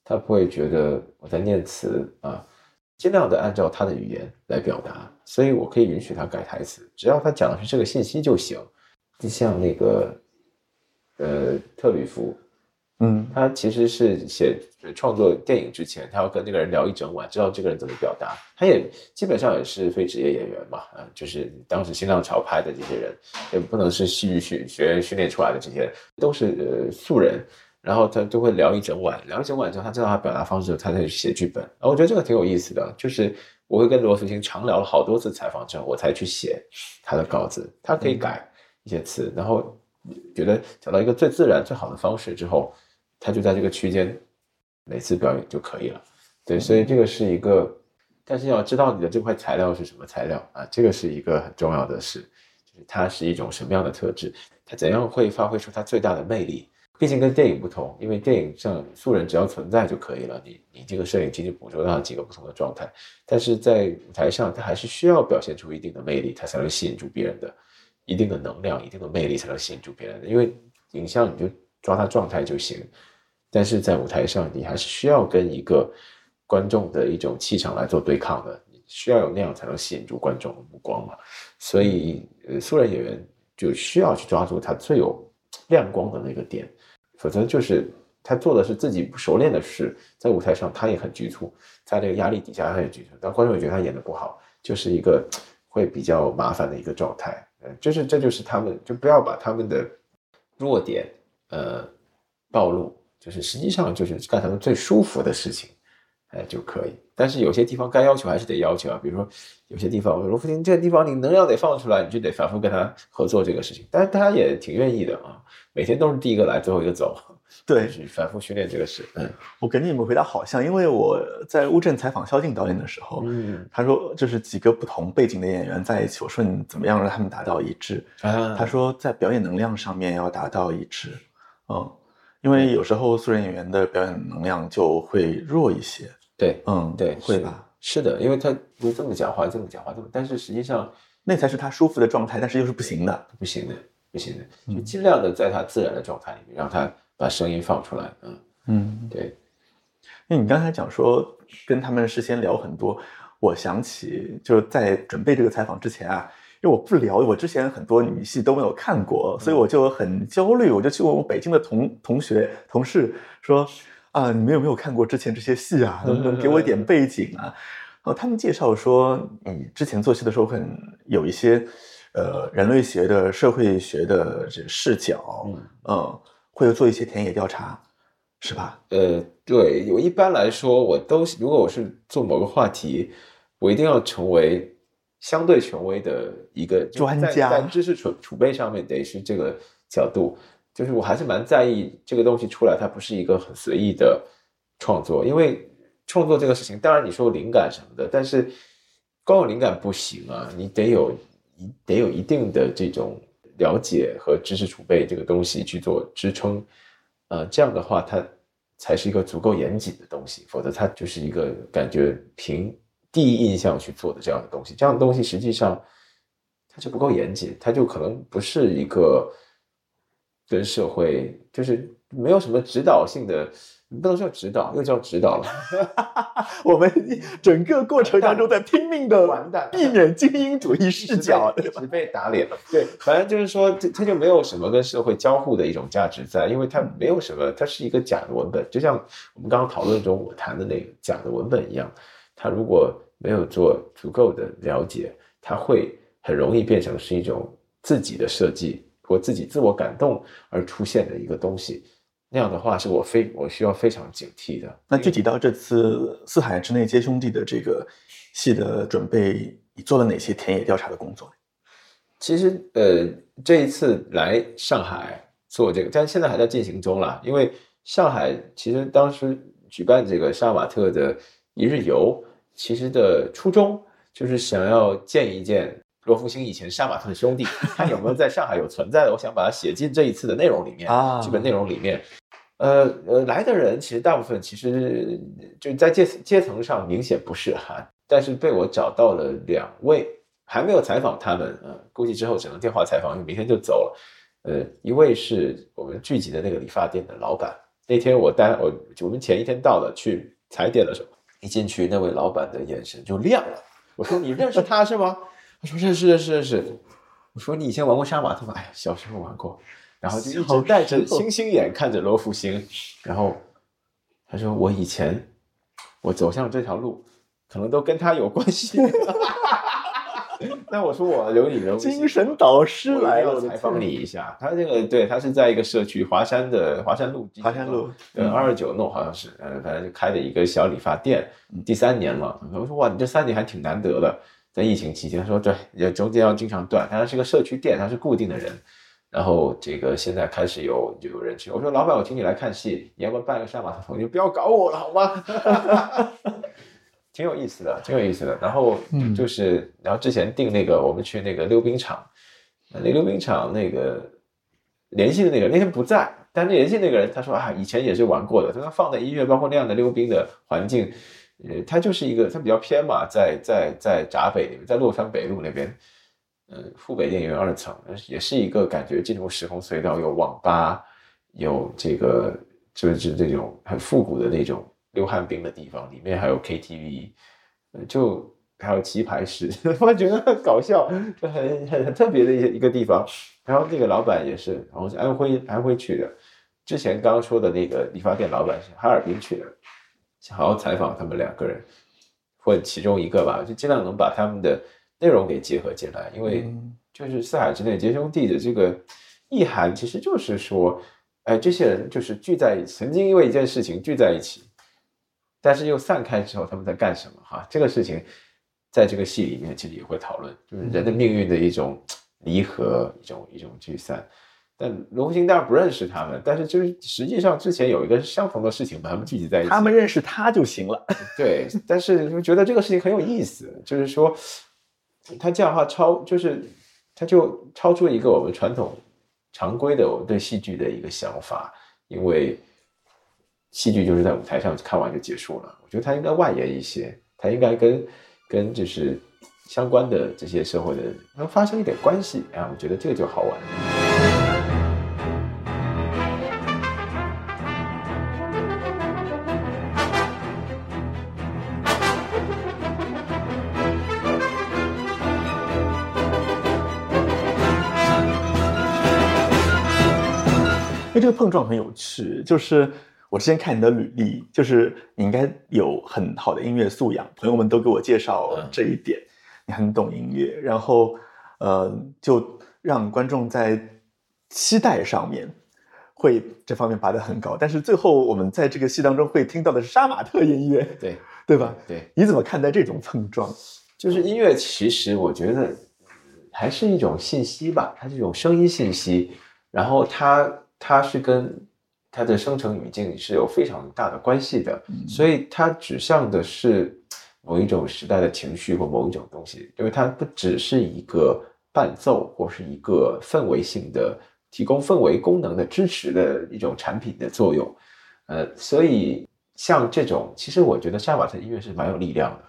[0.04, 2.46] 他不会觉得我在念词啊，
[2.98, 8.60] 尽量的按照他的语言来表达，所以我可以允许他改台词，只要他讲的是这个信息就行。
[9.20, 10.16] 就像那个，
[11.18, 12.34] 呃，特吕弗。
[13.00, 14.60] 嗯，他其实是写
[14.94, 18.36] 创作电影之前，他要跟那个人聊一整晚，知道这个人怎么表达。
[18.58, 18.84] 他也
[19.16, 23.18] 基本上也是非职业演员嘛，啊，就是当时新浪潮拍的这些人，
[23.54, 27.40] 也不能是戏剧学学训练出来的，这些都是呃素人。
[27.82, 31.64] 然后他就会聊一整晚，聊一整晚之后，他知道他表达方式，他再去写剧本。
[31.80, 33.34] 啊，我觉得这个挺有意思的，就是
[33.68, 36.62] 我会跟罗福星长聊了好多次采访之后，我才去写
[37.02, 37.74] 他的稿子。
[37.82, 38.46] 他可以改
[38.84, 39.80] 一些词，然后
[40.36, 42.74] 觉得找到一个最自然、最好的方式之后。
[43.20, 44.18] 他就在这个区间，
[44.86, 46.02] 每次表演就可以了。
[46.46, 47.70] 对，所以这个是一个，
[48.24, 52.22] 但是要知道你的这块材料是什么材料啊，这个是一个很重要的事，
[52.66, 54.34] 就是它是一种什么样的特质，
[54.66, 56.70] 它怎样会发挥出它最大的魅力。
[56.98, 62.92] 毕竟跟电影不同，因为电影上素人只要存在就可以了，你你这个摄影机就捕捉到几个不同的状态。
[63.26, 67.56] 但是在舞台上，它还是需要表现出一定的魅力，它才能吸引住别人的，
[68.04, 70.28] 一定的能量、一定的魅力才能吸引住别人的。
[70.28, 70.54] 因为
[70.92, 71.50] 影像你就
[71.82, 72.86] 抓它状态就行。
[73.52, 75.92] 但是在舞台上，你还是需要跟一个
[76.46, 81.16] 观众的一种气场来做对抗的，你需要有那样才能吸引住观众的目光嘛。
[81.58, 83.28] 所以，呃，素人演员
[83.58, 85.20] 就需要去抓住他最有
[85.68, 86.72] 亮光的那个点，
[87.18, 87.88] 否则就是
[88.22, 91.52] 他做的是自己不熟练的事，在舞台上他也很局促，
[91.86, 95.28] 在这个压力底下他也局促，但观众也觉得他演的不好，就是一个
[95.68, 97.48] 会比较麻烦的一个状态。
[97.62, 99.90] 呃，就是这就是他们就不要把他们的
[100.56, 101.06] 弱点
[101.50, 101.88] 呃
[102.52, 102.96] 暴露。
[103.20, 105.70] 就是实际上就是干他们最舒服的事情，
[106.30, 106.94] 哎就可以。
[107.16, 109.28] 但是有些地方该要求还是得要求啊，比如说
[109.68, 113.86] 有些地方罗福汀这个地方你能量得放出来，你就得反复跟他合作这个事情。
[113.92, 115.42] 但是他也挺愿意的啊，
[115.74, 117.18] 每天都是第一个来，最后一个走。
[117.66, 119.04] 对，反复训练这个事。
[119.16, 119.28] 嗯，
[119.60, 128.06] 我跟你们回答好像，因为我在乌镇采访萧敬导演的时候，嗯，他说就是几个不同背景的演员在一起，我说你怎么样让他们达到一致？
[128.22, 131.10] 啊，他说在表演能量上面要达到一致。
[131.68, 131.92] 嗯。
[132.42, 137.66] 因为有时候素人演员的表演能量就会弱一些，对，嗯，对，会吧？
[137.82, 140.90] 是的，因为他就这么讲话，这么讲话，这么，但是实际上
[141.24, 143.76] 那才是他舒服的状态，但是又是不行的，不行的，
[144.12, 148.38] 不行的，就尽量的在他自然的状态里面，让他把声音放出来，嗯
[148.68, 149.36] 嗯，对。
[150.28, 153.02] 那你刚才讲说跟他们事先聊很多，
[153.40, 156.32] 我想起就是在准备这个采访之前啊。
[156.62, 160.70] 因为我不聊，我之前很多女戏都没有看过，所以我就很焦虑。
[160.70, 163.66] 我就去问我北京的同同学、同事说
[164.12, 166.04] ：“啊，你们有没有看过之前这些戏啊？
[166.06, 167.54] 能不能给我一点背景啊？”
[168.04, 170.70] 哦，他们介绍说，你之前做戏的时候很
[171.06, 171.66] 有一些
[172.14, 176.20] 呃人类学的、社会学的这视角，嗯嗯，
[176.52, 177.80] 会做一些田野调查，
[178.42, 178.80] 是吧？
[178.90, 183.12] 呃，对，我一般来说，我都如果我是做某个话题，
[183.60, 184.74] 我一定要成为
[185.20, 189.56] 相对权威的一个专家在知识储储备上面得是这个
[189.90, 190.38] 角度，
[190.74, 194.22] 就是我还是蛮在意这个东西出来，它不是一个很随意的
[194.80, 195.70] 创作，因为
[196.08, 198.50] 创作这个事情，当然你说灵感什么的，但是
[199.24, 201.12] 光有灵感不行啊，你得有
[201.58, 203.20] 一得有一定的这种
[203.58, 206.66] 了解和知识储备这个东西去做支撑，
[207.28, 208.26] 呃，这样的话它
[208.78, 212.74] 才是一个足够严谨的东西，否则它就是一个感觉凭
[213.12, 215.82] 第一印象去做的这样的东西，这样的东西实际上
[216.68, 219.32] 它就不够严谨，它就可能不是一个
[220.48, 223.46] 跟社会就是没有什么指导性的，
[223.90, 225.46] 不能叫指导，又叫指导了。
[226.64, 226.92] 我们
[227.42, 232.58] 整个过程当中在拼命的 完蛋避免精英主义视角，一直被打脸了。
[232.72, 238.96] 对，反正就是说，这它就没有什么跟社会交互的一种价值在，因为它没有什么，它是一个假的文本，就像
[239.34, 241.92] 我们刚刚讨论中我谈的那个假的文本一样，
[242.42, 251.84] 它如果没有做足够的了解，他会很容易变成是一种自己的设计或自己自我感动而出现的一个东西。
[252.30, 254.80] 那样的话，是我非我需要非常警惕的。
[254.88, 257.86] 那具体到这次《四海之内皆兄弟》的这个
[258.34, 261.30] 戏的准备，你做了哪些田野调查的工作？
[262.20, 263.06] 其实，呃，
[263.44, 267.22] 这一次来上海做这个，但现在还在进行中啦。
[267.26, 267.52] 因为
[267.84, 269.38] 上海其实当时
[269.70, 271.18] 举办这个杀马特的
[271.56, 272.24] 一日游，
[272.60, 273.82] 其实的初衷
[274.14, 279.14] 就是想要见一见罗福星以前杀马特的兄弟，看有没有在上海有存在的。
[279.14, 282.02] 我想把它写进这一次的内容里面，啊这本内容里面。
[282.58, 285.18] 呃呃，来的人其实大部分其实
[285.62, 290.06] 就在阶阶层上明显不是哈，但是被我找到了两位，
[290.44, 293.98] 还没有采访他们，呃，估计之后只能电话采访，因为明天就走了。
[294.44, 297.56] 呃，一位是我们聚集的那个理发店的老板，
[297.88, 301.08] 那天我带我我们前一天到了去踩点的时候，
[301.40, 303.64] 一进去那位老板的眼神就亮了。
[303.96, 305.18] 我说你认识他是吗？
[305.62, 306.80] 他说认识认识认识。
[307.34, 308.54] 我说你以前玩过杀马特吗？
[308.56, 309.60] 哎呀，小时候玩过。
[310.00, 312.66] 然后就一直带着星星眼看着罗福星，
[313.04, 313.36] 然后
[314.26, 315.30] 他说我以前
[316.02, 317.04] 我走向这条路，
[317.50, 318.80] 可能都跟他有关系。
[320.72, 324.38] 那我说我留你人物精神导师来了，采访你一下。
[324.40, 331.28] 他这个对，他是在一个社区华山的华山路，华山路呃嗯二十九弄好像是，呃反正就开了一个小理发店，
[331.66, 332.40] 第三年了。
[332.54, 334.20] 我说哇，你这三年还挺难得的，
[334.52, 335.20] 在疫情期间。
[335.22, 338.52] 他说对，也中间要经常断，但它是个社区店，他是固定的人。
[339.12, 343.96] 然后这个现在开始有就有人去，我说老板，我请你来看戏，你要不要办个杀马特头？
[343.96, 345.24] 你不要搞我了好吗？
[347.20, 348.38] 挺有意思的，挺有意思的。
[348.42, 352.02] 然后嗯就是，然后之前订那个我们去那个溜冰场，
[352.72, 354.02] 那溜冰场那个
[354.92, 360.90] 联系的那个那天不在，但是联系那个人他说啊，以前也是玩过的，他说放在音乐包括那样的溜冰的环境，
[361.44, 365.76] 呃，它就是一个它比较偏嘛，在在在闸北那边，在洛川北路那边，
[366.48, 367.76] 呃，富北电影院二层，
[368.08, 370.82] 也是一个感觉进入时空隧道，有网吧，
[371.34, 372.34] 有这个
[372.74, 377.12] 就是这种很复古的那种溜旱冰的地方，里面还有 KTV，
[377.74, 380.90] 呃就还有棋牌室， 我觉得很搞笑，
[381.22, 383.06] 就很很很特别的一一个地方。
[383.46, 386.12] 然后那个老板也是，然后是安徽安徽去的，
[386.66, 389.46] 之前刚刚说的那个理发店老板是哈尔滨去的，
[390.20, 391.60] 想好好采访他们两个人，
[392.38, 394.62] 或者其中一个吧，就尽量能把他们的
[395.00, 398.78] 内容给结合进来，因为嗯就是四海之内皆兄弟的这个
[399.30, 400.82] 意涵，其实就是说，
[401.24, 404.44] 哎，这些人就是聚在一起，曾经因为一件事情聚在一起，
[405.42, 407.22] 但是又散开之后，他们在干什么？
[407.24, 408.04] 哈，这个事情
[408.72, 411.82] 在这个戏里面其实也会讨论，就是人的命运的一种
[412.20, 414.06] 离合，一种一种聚散。
[414.58, 420.86] 但罗福星当然不认识他们，但是就是实际上之前有一个相同的事情把他们聚集在一起，他们认识他就行了。
[421.16, 424.14] 对，但是就觉得这个事情很有意思，就是说，
[425.18, 426.44] 他这样的话超，就是
[426.94, 428.76] 他就超出一个我们传统
[429.32, 431.54] 常规的我们对戏剧的一个想法，
[431.88, 432.38] 因为
[433.52, 435.58] 戏剧就是在舞台上看完就结束了。
[435.64, 437.84] 我觉得它应该外延一些，它应该跟
[438.28, 439.00] 跟就是
[439.48, 440.84] 相关的这些社会的
[441.18, 443.38] 能发生一点关系啊，我觉得这个就好玩。
[460.90, 462.70] 因为这个碰撞很有趣，就是
[463.10, 469.00] 我之前看你的履历，就是你应该有很好的音乐素养，朋友们都给我介绍这一点，
[469.48, 470.96] 你很懂音乐，然后
[471.40, 473.60] 呃，就让观众在
[474.30, 475.28] 期待上面
[475.96, 477.36] 会这方面拔得很高。
[477.36, 480.96] 但是最后我们在这个戏当中会听到的是杀马特音乐，对
[481.26, 481.56] 对吧？
[481.68, 483.28] 对，你怎么看待这种碰撞？
[483.76, 485.52] 就是音乐，其实我觉得
[486.32, 489.14] 还是一种信息吧，它是一种声音信息，
[489.50, 491.48] 然后它它是跟。
[491.92, 496.80] 它的生成语境是有非常大的关系的，所以它指向的是
[497.22, 501.20] 某一种时代的情绪或某一种东西，因为它不只是一个
[501.52, 507.56] 伴奏或是一个氛围性的提供氛围功能的支持的一种产品的作用。
[508.06, 512.24] 呃，所以像这种，其实我觉得杀马特音乐是蛮有力量的，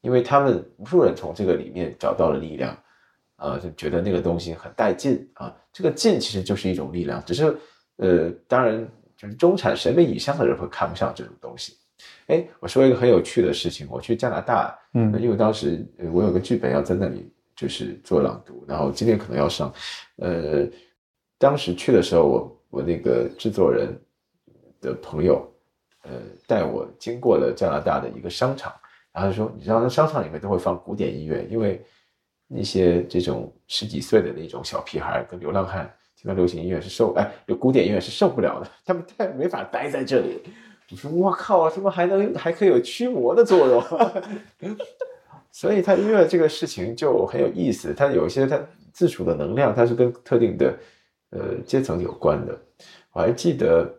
[0.00, 2.78] 因为他们无数人从这个里面找到了力量，
[3.36, 7.58] 呃，就觉得那个东西很带劲啊，这个劲其实就是一种力量，只是。
[7.96, 11.76] 呃，当然，就是中产审美以上的人会看不上这种东西。
[12.26, 19.72] 哎，我说一个很有趣的事情，我去加拿大，嗯，因为当时我有个剧本要在那里就是做朗读，然后今天可能要上。
[20.16, 20.66] 呃，
[21.38, 23.96] 当时去的时候，我我那个制作人
[24.80, 25.48] 的朋友，
[26.02, 26.10] 呃，
[26.46, 28.72] 带我经过了加拿大的一个商场，
[29.12, 31.84] 然后说，你知道，那商场里面都会放古典音乐，因为
[32.48, 35.92] 那些这种十几岁的那种小屁孩跟流浪汉。
[36.22, 40.40] 听到流行音乐是受哎，有古典音乐是受不了的，他们太没法待在这里。
[40.92, 43.82] 我说我靠，他们还能还可以有驱魔的作用，
[45.50, 47.92] 所以它音乐这个事情就很有意思。
[47.92, 48.60] 它有一些它
[48.92, 50.78] 自主的能量，它是跟特定的
[51.30, 52.56] 呃阶层有关的。
[53.12, 53.92] 我还记得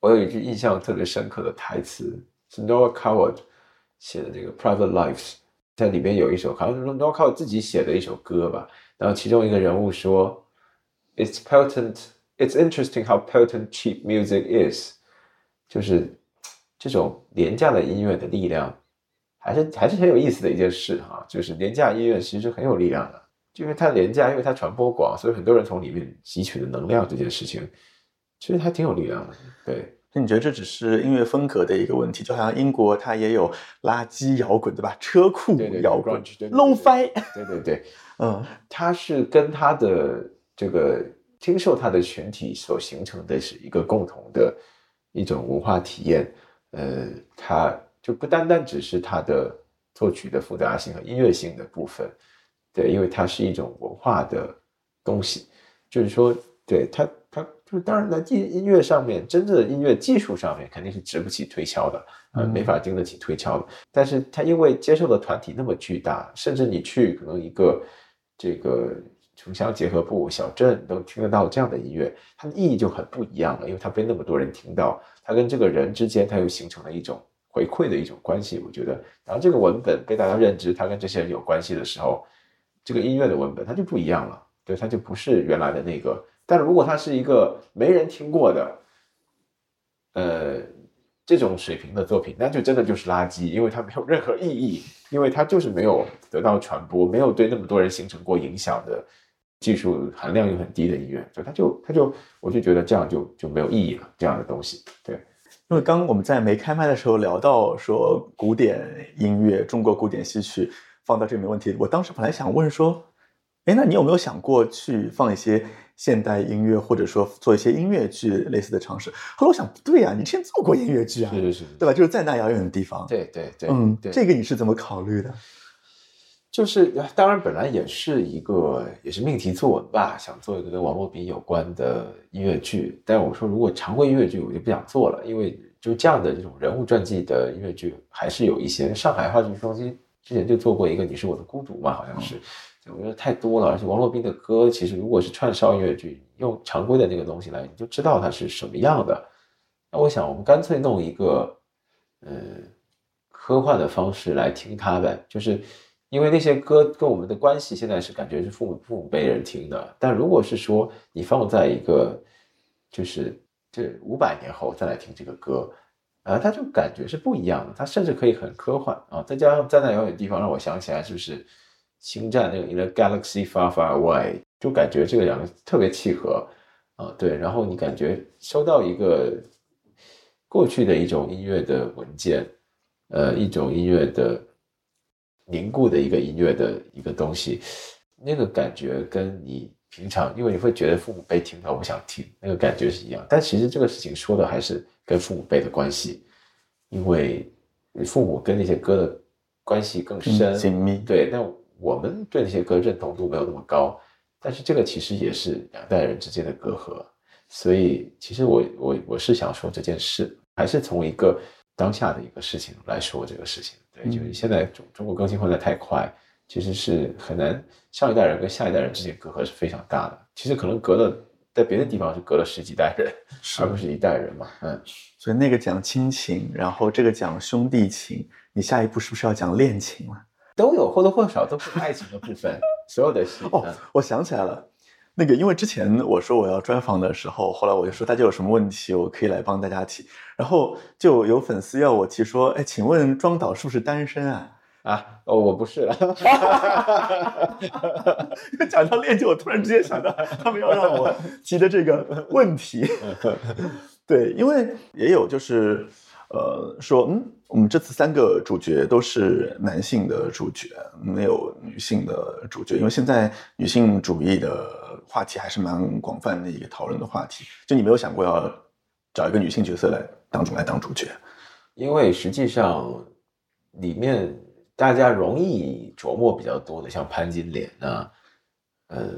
[0.00, 3.36] 我有一句印象特别深刻的台词，是 Noah Coward
[3.98, 5.34] 写的这个 Private Lives，
[5.76, 10.42] 在里面有一首好像是 Noah Coward 自己写的一首歌吧，然后其中一个人物说。
[11.20, 12.12] It's potent.
[12.38, 14.94] It's interesting how potent cheap music is.
[15.68, 16.18] 就是
[16.78, 18.74] 这种廉价的音乐的力量，
[19.38, 21.22] 还是还是很有意思的一件事哈。
[21.28, 23.22] 就是廉价音乐其实很有力量的，
[23.56, 27.68] 因为它廉价，因为它传播广，所以很多人从里面汲取的能量这件事情，
[28.38, 29.36] 其实还挺有力量的。
[29.66, 32.24] 对，那你觉得这只是音乐风格的一个问题？
[32.24, 33.52] 就好像英国它也有
[33.82, 34.96] 垃圾摇滚，对吧？
[34.98, 37.12] 车库摇滚，low-fi。
[37.34, 37.84] 对对对，
[38.20, 40.24] 嗯，它是跟它的。
[40.60, 41.02] 这个
[41.38, 44.54] 听受它的群体所形成的是一个共同的
[45.12, 46.30] 一种文化体验，
[46.72, 49.50] 呃，它就不单单只是它的
[49.94, 52.06] 作曲的复杂性和音乐性的部分，
[52.74, 54.54] 对，因为它是一种文化的
[55.02, 55.46] 东西，
[55.88, 56.36] 就是说，
[56.66, 67.82] 对它，它就是当然在音音乐上面，真正的音乐技术上面肯定是值不起推敲的，呃，没法经得起推敲的，但是它因为接受的团体那么巨大，甚至你去可能一个
[68.36, 68.94] 这个。
[69.42, 77.18] 城乡结合部、小镇都听得到这样的音乐，它的意义就很不一样了，因为它被那么多人听到，它跟这个人之间，它又形成了一种
[77.48, 78.62] 回馈的一种关系。
[78.62, 78.92] 我觉得，
[79.24, 82.22] 然后这个文本被大家认知，它跟这些人有关系的时候，
[82.84, 86.22] 这个音乐的文本它就不一样了，对，它就不是原来的那个。
[86.44, 88.78] 但如果它是一个没人听过的，
[90.12, 90.60] 呃，
[91.24, 99.02] 这种水平的作品，那就真的就是垃圾，因为它没有任何意义，因为它就是没有得到传播，没有对那么多人形成过影响的。
[99.60, 104.08] 技术含量又很低的音乐，所以他就他就我就觉得这样就就没有意义了。
[104.16, 105.14] 这样的东西，对，
[105.68, 108.80] 因为刚我们在没开麦的时候聊到说古典
[109.18, 110.72] 音乐、中国古典戏曲
[111.04, 111.76] 放到这没问题。
[111.78, 113.04] 我当时本来想问说，
[113.66, 115.62] 哎，那你有没有想过去放一些
[115.94, 119.10] 现代音乐，或者说做一些音乐剧类似的尝试？
[119.36, 121.92] 后来我想，不对啊，你之前做过音乐剧啊，是是是，对吧？
[121.92, 125.34] 就是在那遥远的地方，对对对，嗯，这个你是怎么考虑的？
[126.50, 133.00] 就是当然，本来也是一个也是命题作文吧，想做一个跟王洛宾有关的音乐剧。
[133.06, 138.92] 但是我说，如果常规音乐剧，我就不想做了，因为就这样的这种人物传记的音乐剧，还是有一些。
[138.92, 142.40] 上海话剧中心之前就做过一个《你是我的孤独》嘛，好像是，
[142.92, 143.68] 我觉得太多了。
[143.68, 149.24] 而且王洛宾的歌，其实如果是串烧音乐剧，用常规的那个东西来，你就知道它是什么样的。
[149.92, 151.56] 那我想，我们干脆弄一个，
[152.26, 152.32] 呃，
[153.30, 155.60] 科幻的方式来听它呗，就是。
[156.10, 162.20] 因为那些歌跟我们的关系现在是感觉是父母父母辈人听的，但如果是说你放在一个，
[162.90, 163.40] 就是
[163.70, 165.72] 这五百年后再来听这个歌，
[166.24, 171.46] 啊，它就感觉是不一样的，它甚至可以很科幻啊，再加上在那遥远地方让我想起来就是
[172.00, 176.44] 星战那个 In the Galaxy Far Far Away，就感觉这个两个特别契合
[176.96, 179.40] 啊，对，然后你感觉收到一个
[180.48, 182.44] 过去的一种音乐的文件，
[183.10, 184.42] 呃，一种音乐的。
[185.50, 187.60] 凝固的一个音乐的一个东西，
[188.16, 193.26] 那个感觉跟你平常，因为你会觉得父母辈听到我想听，那个感觉是一样。
[193.28, 196.22] 但其实这个事情说的还是跟父母辈的关系，
[196.90, 197.52] 因为
[198.04, 199.20] 父母跟那些歌的
[199.64, 200.98] 关系更深、紧密。
[200.98, 201.44] 对，但
[201.78, 204.00] 我们对那些歌认同度没有那么高，
[204.38, 207.04] 但是这个其实也是两代人之间的隔阂。
[207.48, 211.36] 所以，其实我我我是想说这件事，还是从一个
[211.74, 213.76] 当下的一个事情来说这个事情。
[214.02, 216.12] 对，就是现在中中国更新换代太快，
[216.48, 220.18] 其实是很难，上一代人跟下一代人之间隔阂是非常大的。
[220.34, 221.16] 其实可能隔了，
[221.54, 223.12] 在别的地方是隔了十几代人，
[223.60, 224.46] 而不是一代人嘛。
[224.62, 224.80] 嗯，
[225.18, 230.14] 所以那个讲亲情，然后这个讲兄弟情，你下一步是不是要讲恋情了？
[230.56, 233.44] 都有或多或少都是爱情的部分，所有的戏。
[233.50, 234.69] 哦，我想起来了。
[235.20, 240.06] 那个，因为之前我说我要专访的时候，后来我就说大家有什么问题，我可以来帮大家提。
[240.34, 244.50] 然后就有粉丝要我提说，哎，请问庄导是不是单身啊？
[244.82, 245.94] 啊，哦，我不是了。
[248.70, 250.10] 讲到恋情，我突然之间想到
[250.42, 251.14] 他们要让我
[251.44, 252.86] 提的这个问题。
[254.08, 255.86] 对，因为也有就是
[256.30, 264.79] 呃说，嗯，我们这次三个主角都是男性的主角，没有女性的主角，因为现在女性主义的。
[265.06, 267.44] 话题还是蛮广泛的一个讨论的话题。
[267.66, 268.52] 就你没有想过要
[269.12, 271.08] 找一个女性角色来当中来当主角？
[271.74, 272.92] 因为实际上
[273.72, 274.34] 里面
[274.76, 278.10] 大家容易琢磨比较多的，像潘金莲啊，
[278.88, 279.08] 呃，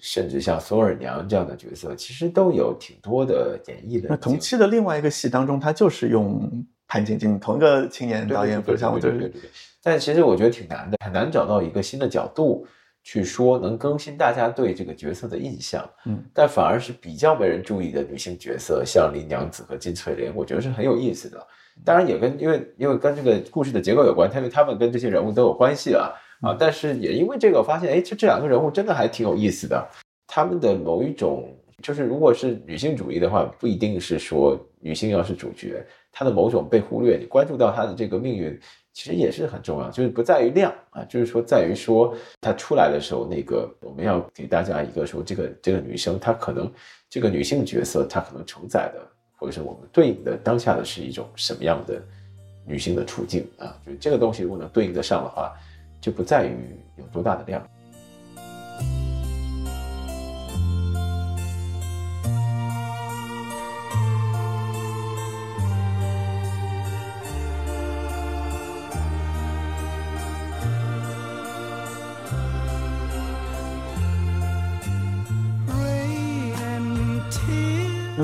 [0.00, 4.08] 甚至像索尔娘这样的角色，其实都有挺多的演绎的。
[4.08, 9.42] 那同期的另外一个戏当中，他就是用潘晶晶，同一个青年导演，不是像我对对对。
[9.82, 12.66] 但其实我觉得挺难的，很难找到一个新的角度。
[13.10, 21.46] 去说能更新大家对这个角色的印象，嗯，但反而是比较没人注意的女性角色，像林娘子和金翠莲，我觉得是很有意思的。
[21.86, 26.54] 当然也跟因为因为跟这个故事的结构有关，因为他们跟这些人物都有关系啊啊！
[26.60, 29.88] 但是也因为这个，发现哎，这这两个人物真的还挺有意思的。
[30.26, 35.82] 他们的某一种就是，如果是女性主义的话，不一定是说女性要是主角，
[36.12, 38.60] 她的某种被忽略，你关注到她的这个命运。
[38.92, 46.70] 其实也是很重要，就是不在于量啊，就是说在于说她出来的时候，那个我们要给大家一个说，这个这个女生她可能
[47.08, 49.00] 这个女性角色她可能承载的，
[49.36, 52.02] 或者是我们对应的当下的是一种什么样的
[52.66, 53.78] 女性的处境啊？
[53.86, 55.52] 就是这个东西如果能对应得上的话，
[56.00, 57.64] 就不在于有多大的量。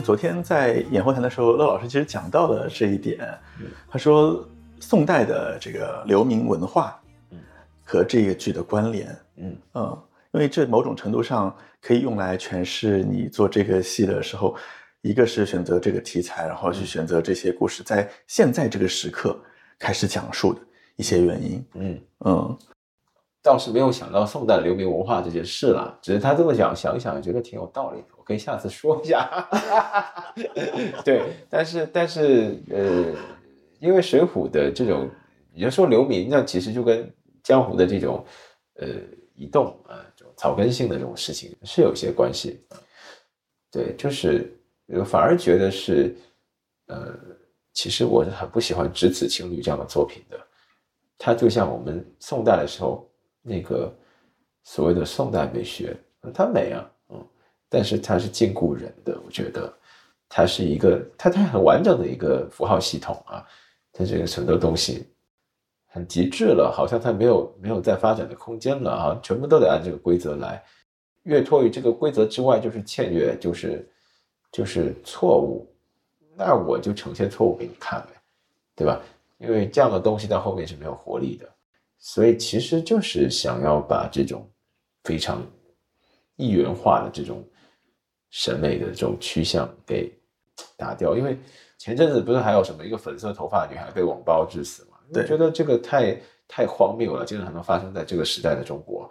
[0.04, 3.26] 昨天在演后谈的时候，乐老师其实讲到了这一点。
[3.90, 4.46] 他说，
[4.78, 7.00] 宋代的这个流民文化，
[7.82, 9.98] 和这个剧的关联，嗯嗯，
[10.32, 14.54] 因为这某种程度上可以用来诠释你做这个戏的时候，
[15.00, 19.34] 一个是选择这个题材，然后去选择这些故事在现在这个时刻
[19.78, 20.60] 开始讲述的
[20.96, 21.64] 一些原因。
[21.74, 22.58] 嗯嗯。
[23.42, 29.46] 倒是没有想到宋代流民文化这件事了，只是他这么讲，想一想觉得挺有道理的，我可以下次说一下。
[31.04, 33.14] 对，但是但是呃，
[33.80, 35.10] 因为《水浒》的这种，
[35.52, 37.12] 你要说流民，那其实就跟
[37.42, 38.24] 江湖的这种
[38.76, 38.88] 呃
[39.34, 42.64] 移动啊，这种草根性的这种事情是有些关系。
[43.70, 44.50] 对，就是
[45.04, 46.16] 反而觉得是
[46.86, 47.14] 呃，
[47.74, 50.40] 其实我是很不喜欢只子情侣这样的作品的，
[51.18, 53.06] 它就像我们宋代的时候。
[53.46, 53.94] 那个
[54.62, 55.94] 所谓的宋代美学，
[56.32, 56.90] 它美啊，
[57.74, 59.20] 但是它是禁锢人的。
[59.26, 59.72] 我觉得
[60.28, 63.44] 它是一个，它它很完整的一个符号系统啊，
[63.92, 65.08] 它这个很多东西
[65.86, 70.62] 很极致了，好像它没有没有再发展的空间了啊，全部都得按这个规则来，
[71.24, 73.90] 越脱于这个规则之外就是僭越，就是
[74.52, 75.68] 就是错误，
[76.36, 78.20] 那我就呈现错误给你看呗，
[78.76, 79.00] 对吧？
[79.38, 81.48] 因为这样的东西到后面是没有活力的。
[81.98, 84.46] 所以其实就是想要把这种
[85.04, 85.42] 非常
[86.36, 87.42] 一元化的这种
[88.34, 90.12] 审美的这种趋向给
[90.76, 91.38] 打掉，因为
[91.78, 94.98] 前阵子不是还有什么一个粉色头发女孩被网暴致死嘛？
[95.14, 99.08] 我觉得这个太太荒谬了，竟然还能发生在这个时代的中国。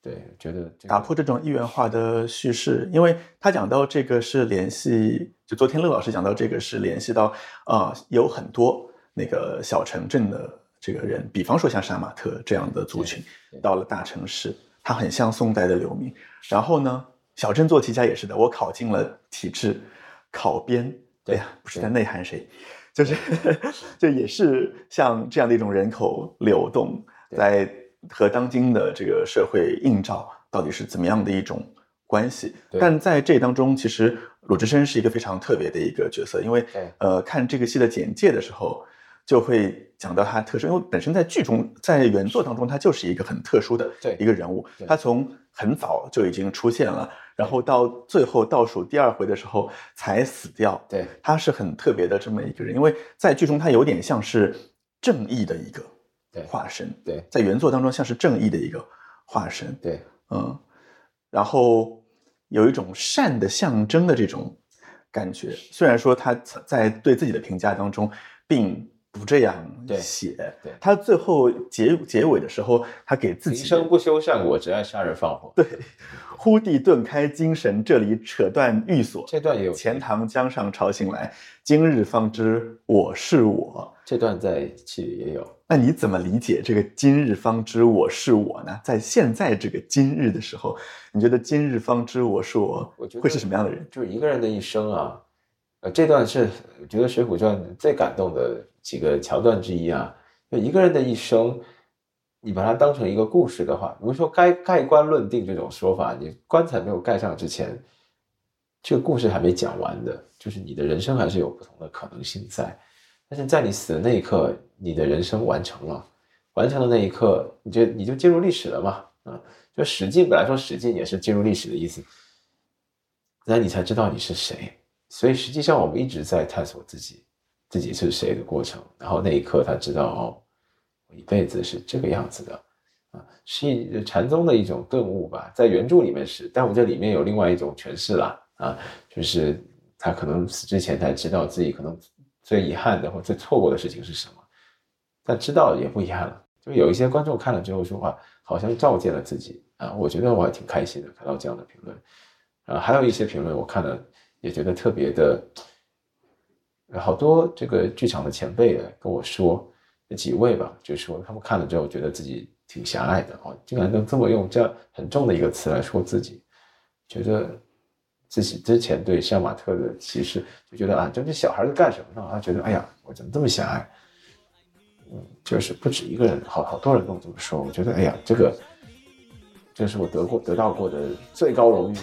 [0.00, 7.34] 对，觉得打破这种一元化的叙事，因为他讲到这个是联系，就昨天乐老师讲到这个是联系到
[7.66, 10.58] 啊，有很多那个小城镇的。
[10.80, 13.20] 这个人，比方说像杀马特这样的族群，
[13.60, 16.14] 到了大城市，他很像宋代的流民。
[16.48, 17.04] 然后呢，
[17.38, 19.80] 小镇做题家也是的，我考进了体制，
[20.32, 20.92] 考编，
[21.24, 22.44] 对呀，不是在内涵谁，
[22.92, 23.14] 就是
[23.96, 27.00] 就也是像这样的一种人口流动，
[27.36, 27.72] 在
[28.10, 31.64] 和当今的这个社会映照到底是怎么样的一种
[32.08, 32.56] 关系。
[32.72, 36.66] 但在这当中，其实鲁智深是一个非常特别的一个角色，因为
[36.98, 38.84] 呃，看这个戏的简介的时候，
[39.28, 43.86] 就会讲到他特殊，因为本身在剧中，在原作当中，他就是一个很特殊的
[44.18, 47.06] 一个人物，他从很早就已经出现了，
[47.36, 50.82] 然后到最后倒数第二回的时候才死掉。
[50.88, 54.56] 对他是很特别的这么一个人，因为在剧中他有点像是
[54.98, 55.82] 正义的一个
[56.46, 58.82] 化身，对在原作当中像是正义的一个
[59.26, 60.00] 化身，对
[60.30, 60.58] 嗯，
[61.28, 62.02] 然后
[62.48, 64.56] 有一种善的象征的这种
[65.12, 65.54] 感觉。
[65.70, 68.10] 虽然说他在对自己的评价当中
[68.46, 69.54] 并不这样
[69.86, 75.52] 对写，对他最后结结尾的时候，他给自己平生不修善果，只爱杀人放火。
[75.56, 75.66] 对，
[76.36, 79.24] 忽地顿开精神，这里扯断玉锁。
[79.26, 81.32] 这段也有钱塘江上潮醒来，
[81.64, 83.92] 今日方知我是我。
[84.04, 85.46] 这段在戏里也有。
[85.70, 88.80] 那你怎么理解这个“今日方知我是我”呢？
[88.82, 90.74] 在现在这个今日的时候，
[91.12, 92.90] 你觉得“今日方知我是我”
[93.20, 93.86] 会是什么样的人？
[93.90, 95.20] 就是一个人的一生啊，
[95.82, 96.48] 呃，这段是
[96.80, 100.14] 我觉得《水浒传》最感动的几个桥段之一啊。
[100.50, 101.60] 就一个人的一生，
[102.40, 107.78] 你把它当成一个故事的话，比如说盖盖棺论定这种说法，你棺材没有盖上之前，
[108.82, 112.78] 这个故事还没讲完的，就是你的人生还是有不同的可能性在。
[113.28, 116.06] 但是在你死的那一刻，你的人生完成了，
[116.54, 119.04] 完成的那一刻，你就你就进入历史了嘛？
[119.24, 119.38] 啊，
[119.76, 122.02] 就史记本来说史记也是进入历史的意思，
[123.44, 124.72] 那你才知道你是谁。
[125.10, 127.22] 所以实际上我们一直在探索自己，
[127.68, 128.82] 自己是谁的过程。
[128.98, 130.42] 然后那一刻他知道哦，
[131.08, 132.54] 我一辈子是这个样子的，
[133.12, 135.50] 啊，是禅宗的一种顿悟吧。
[135.54, 139.62] 在原著里面是，但我这里面有另外一种诠释啦，啊，就是
[139.98, 141.98] 他可能死之前才知道自己可能
[142.42, 144.42] 最遗憾的或最错过的事情是什么，
[145.24, 146.44] 但知道也不遗憾了。
[146.60, 151.96] 就有一些观众看了之后说话，好像照见了自己啊，我觉得我还挺开心的，看到这样的评论。
[152.66, 153.98] 啊，还有一些评论我看了
[154.40, 155.42] 也觉得特别的，
[156.94, 159.66] 好多这个剧场的前辈跟我说，
[160.16, 166.42] 几位吧，就说他们看了之后觉得自己挺狭隘的哦，竟然能这么用这样很重的一个词来说自己，
[167.06, 167.50] 觉得
[168.28, 172.26] 自己之前对杀马特的歧视，就觉得啊，这这小孩在干什么呢？
[172.26, 173.90] 啊，觉得哎呀，我怎么这么狭隘？
[175.12, 178.54] 嗯，就是不止一个人，好好多人跟我这么说，我觉得哎呀，这个
[179.74, 180.98] 这是我得过得到过的
[181.34, 181.96] 最高荣誉。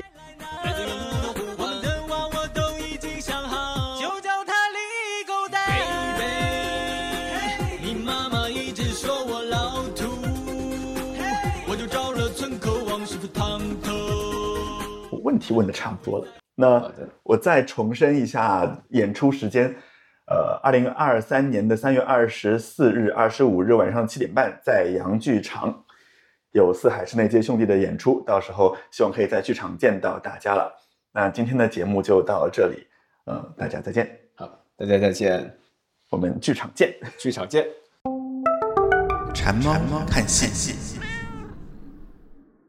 [15.35, 16.91] 问题问的差不多了，那
[17.23, 19.75] 我再重申一下演出时间。
[20.27, 25.83] 呃，二零二三年的三月二十四日、二十五日晚上七点半，在洋剧场
[26.51, 30.73] 有四海市内街兄弟的演出，到时候希望可以在剧场见到大家了。
[31.11, 32.87] 那今天的节目就到这里，
[33.25, 35.53] 嗯、大家再见，好，大家再见，
[36.09, 36.95] 我们剧场见。
[37.17, 37.67] 剧场见。
[39.33, 39.73] 馋猫
[40.09, 40.94] 看戏。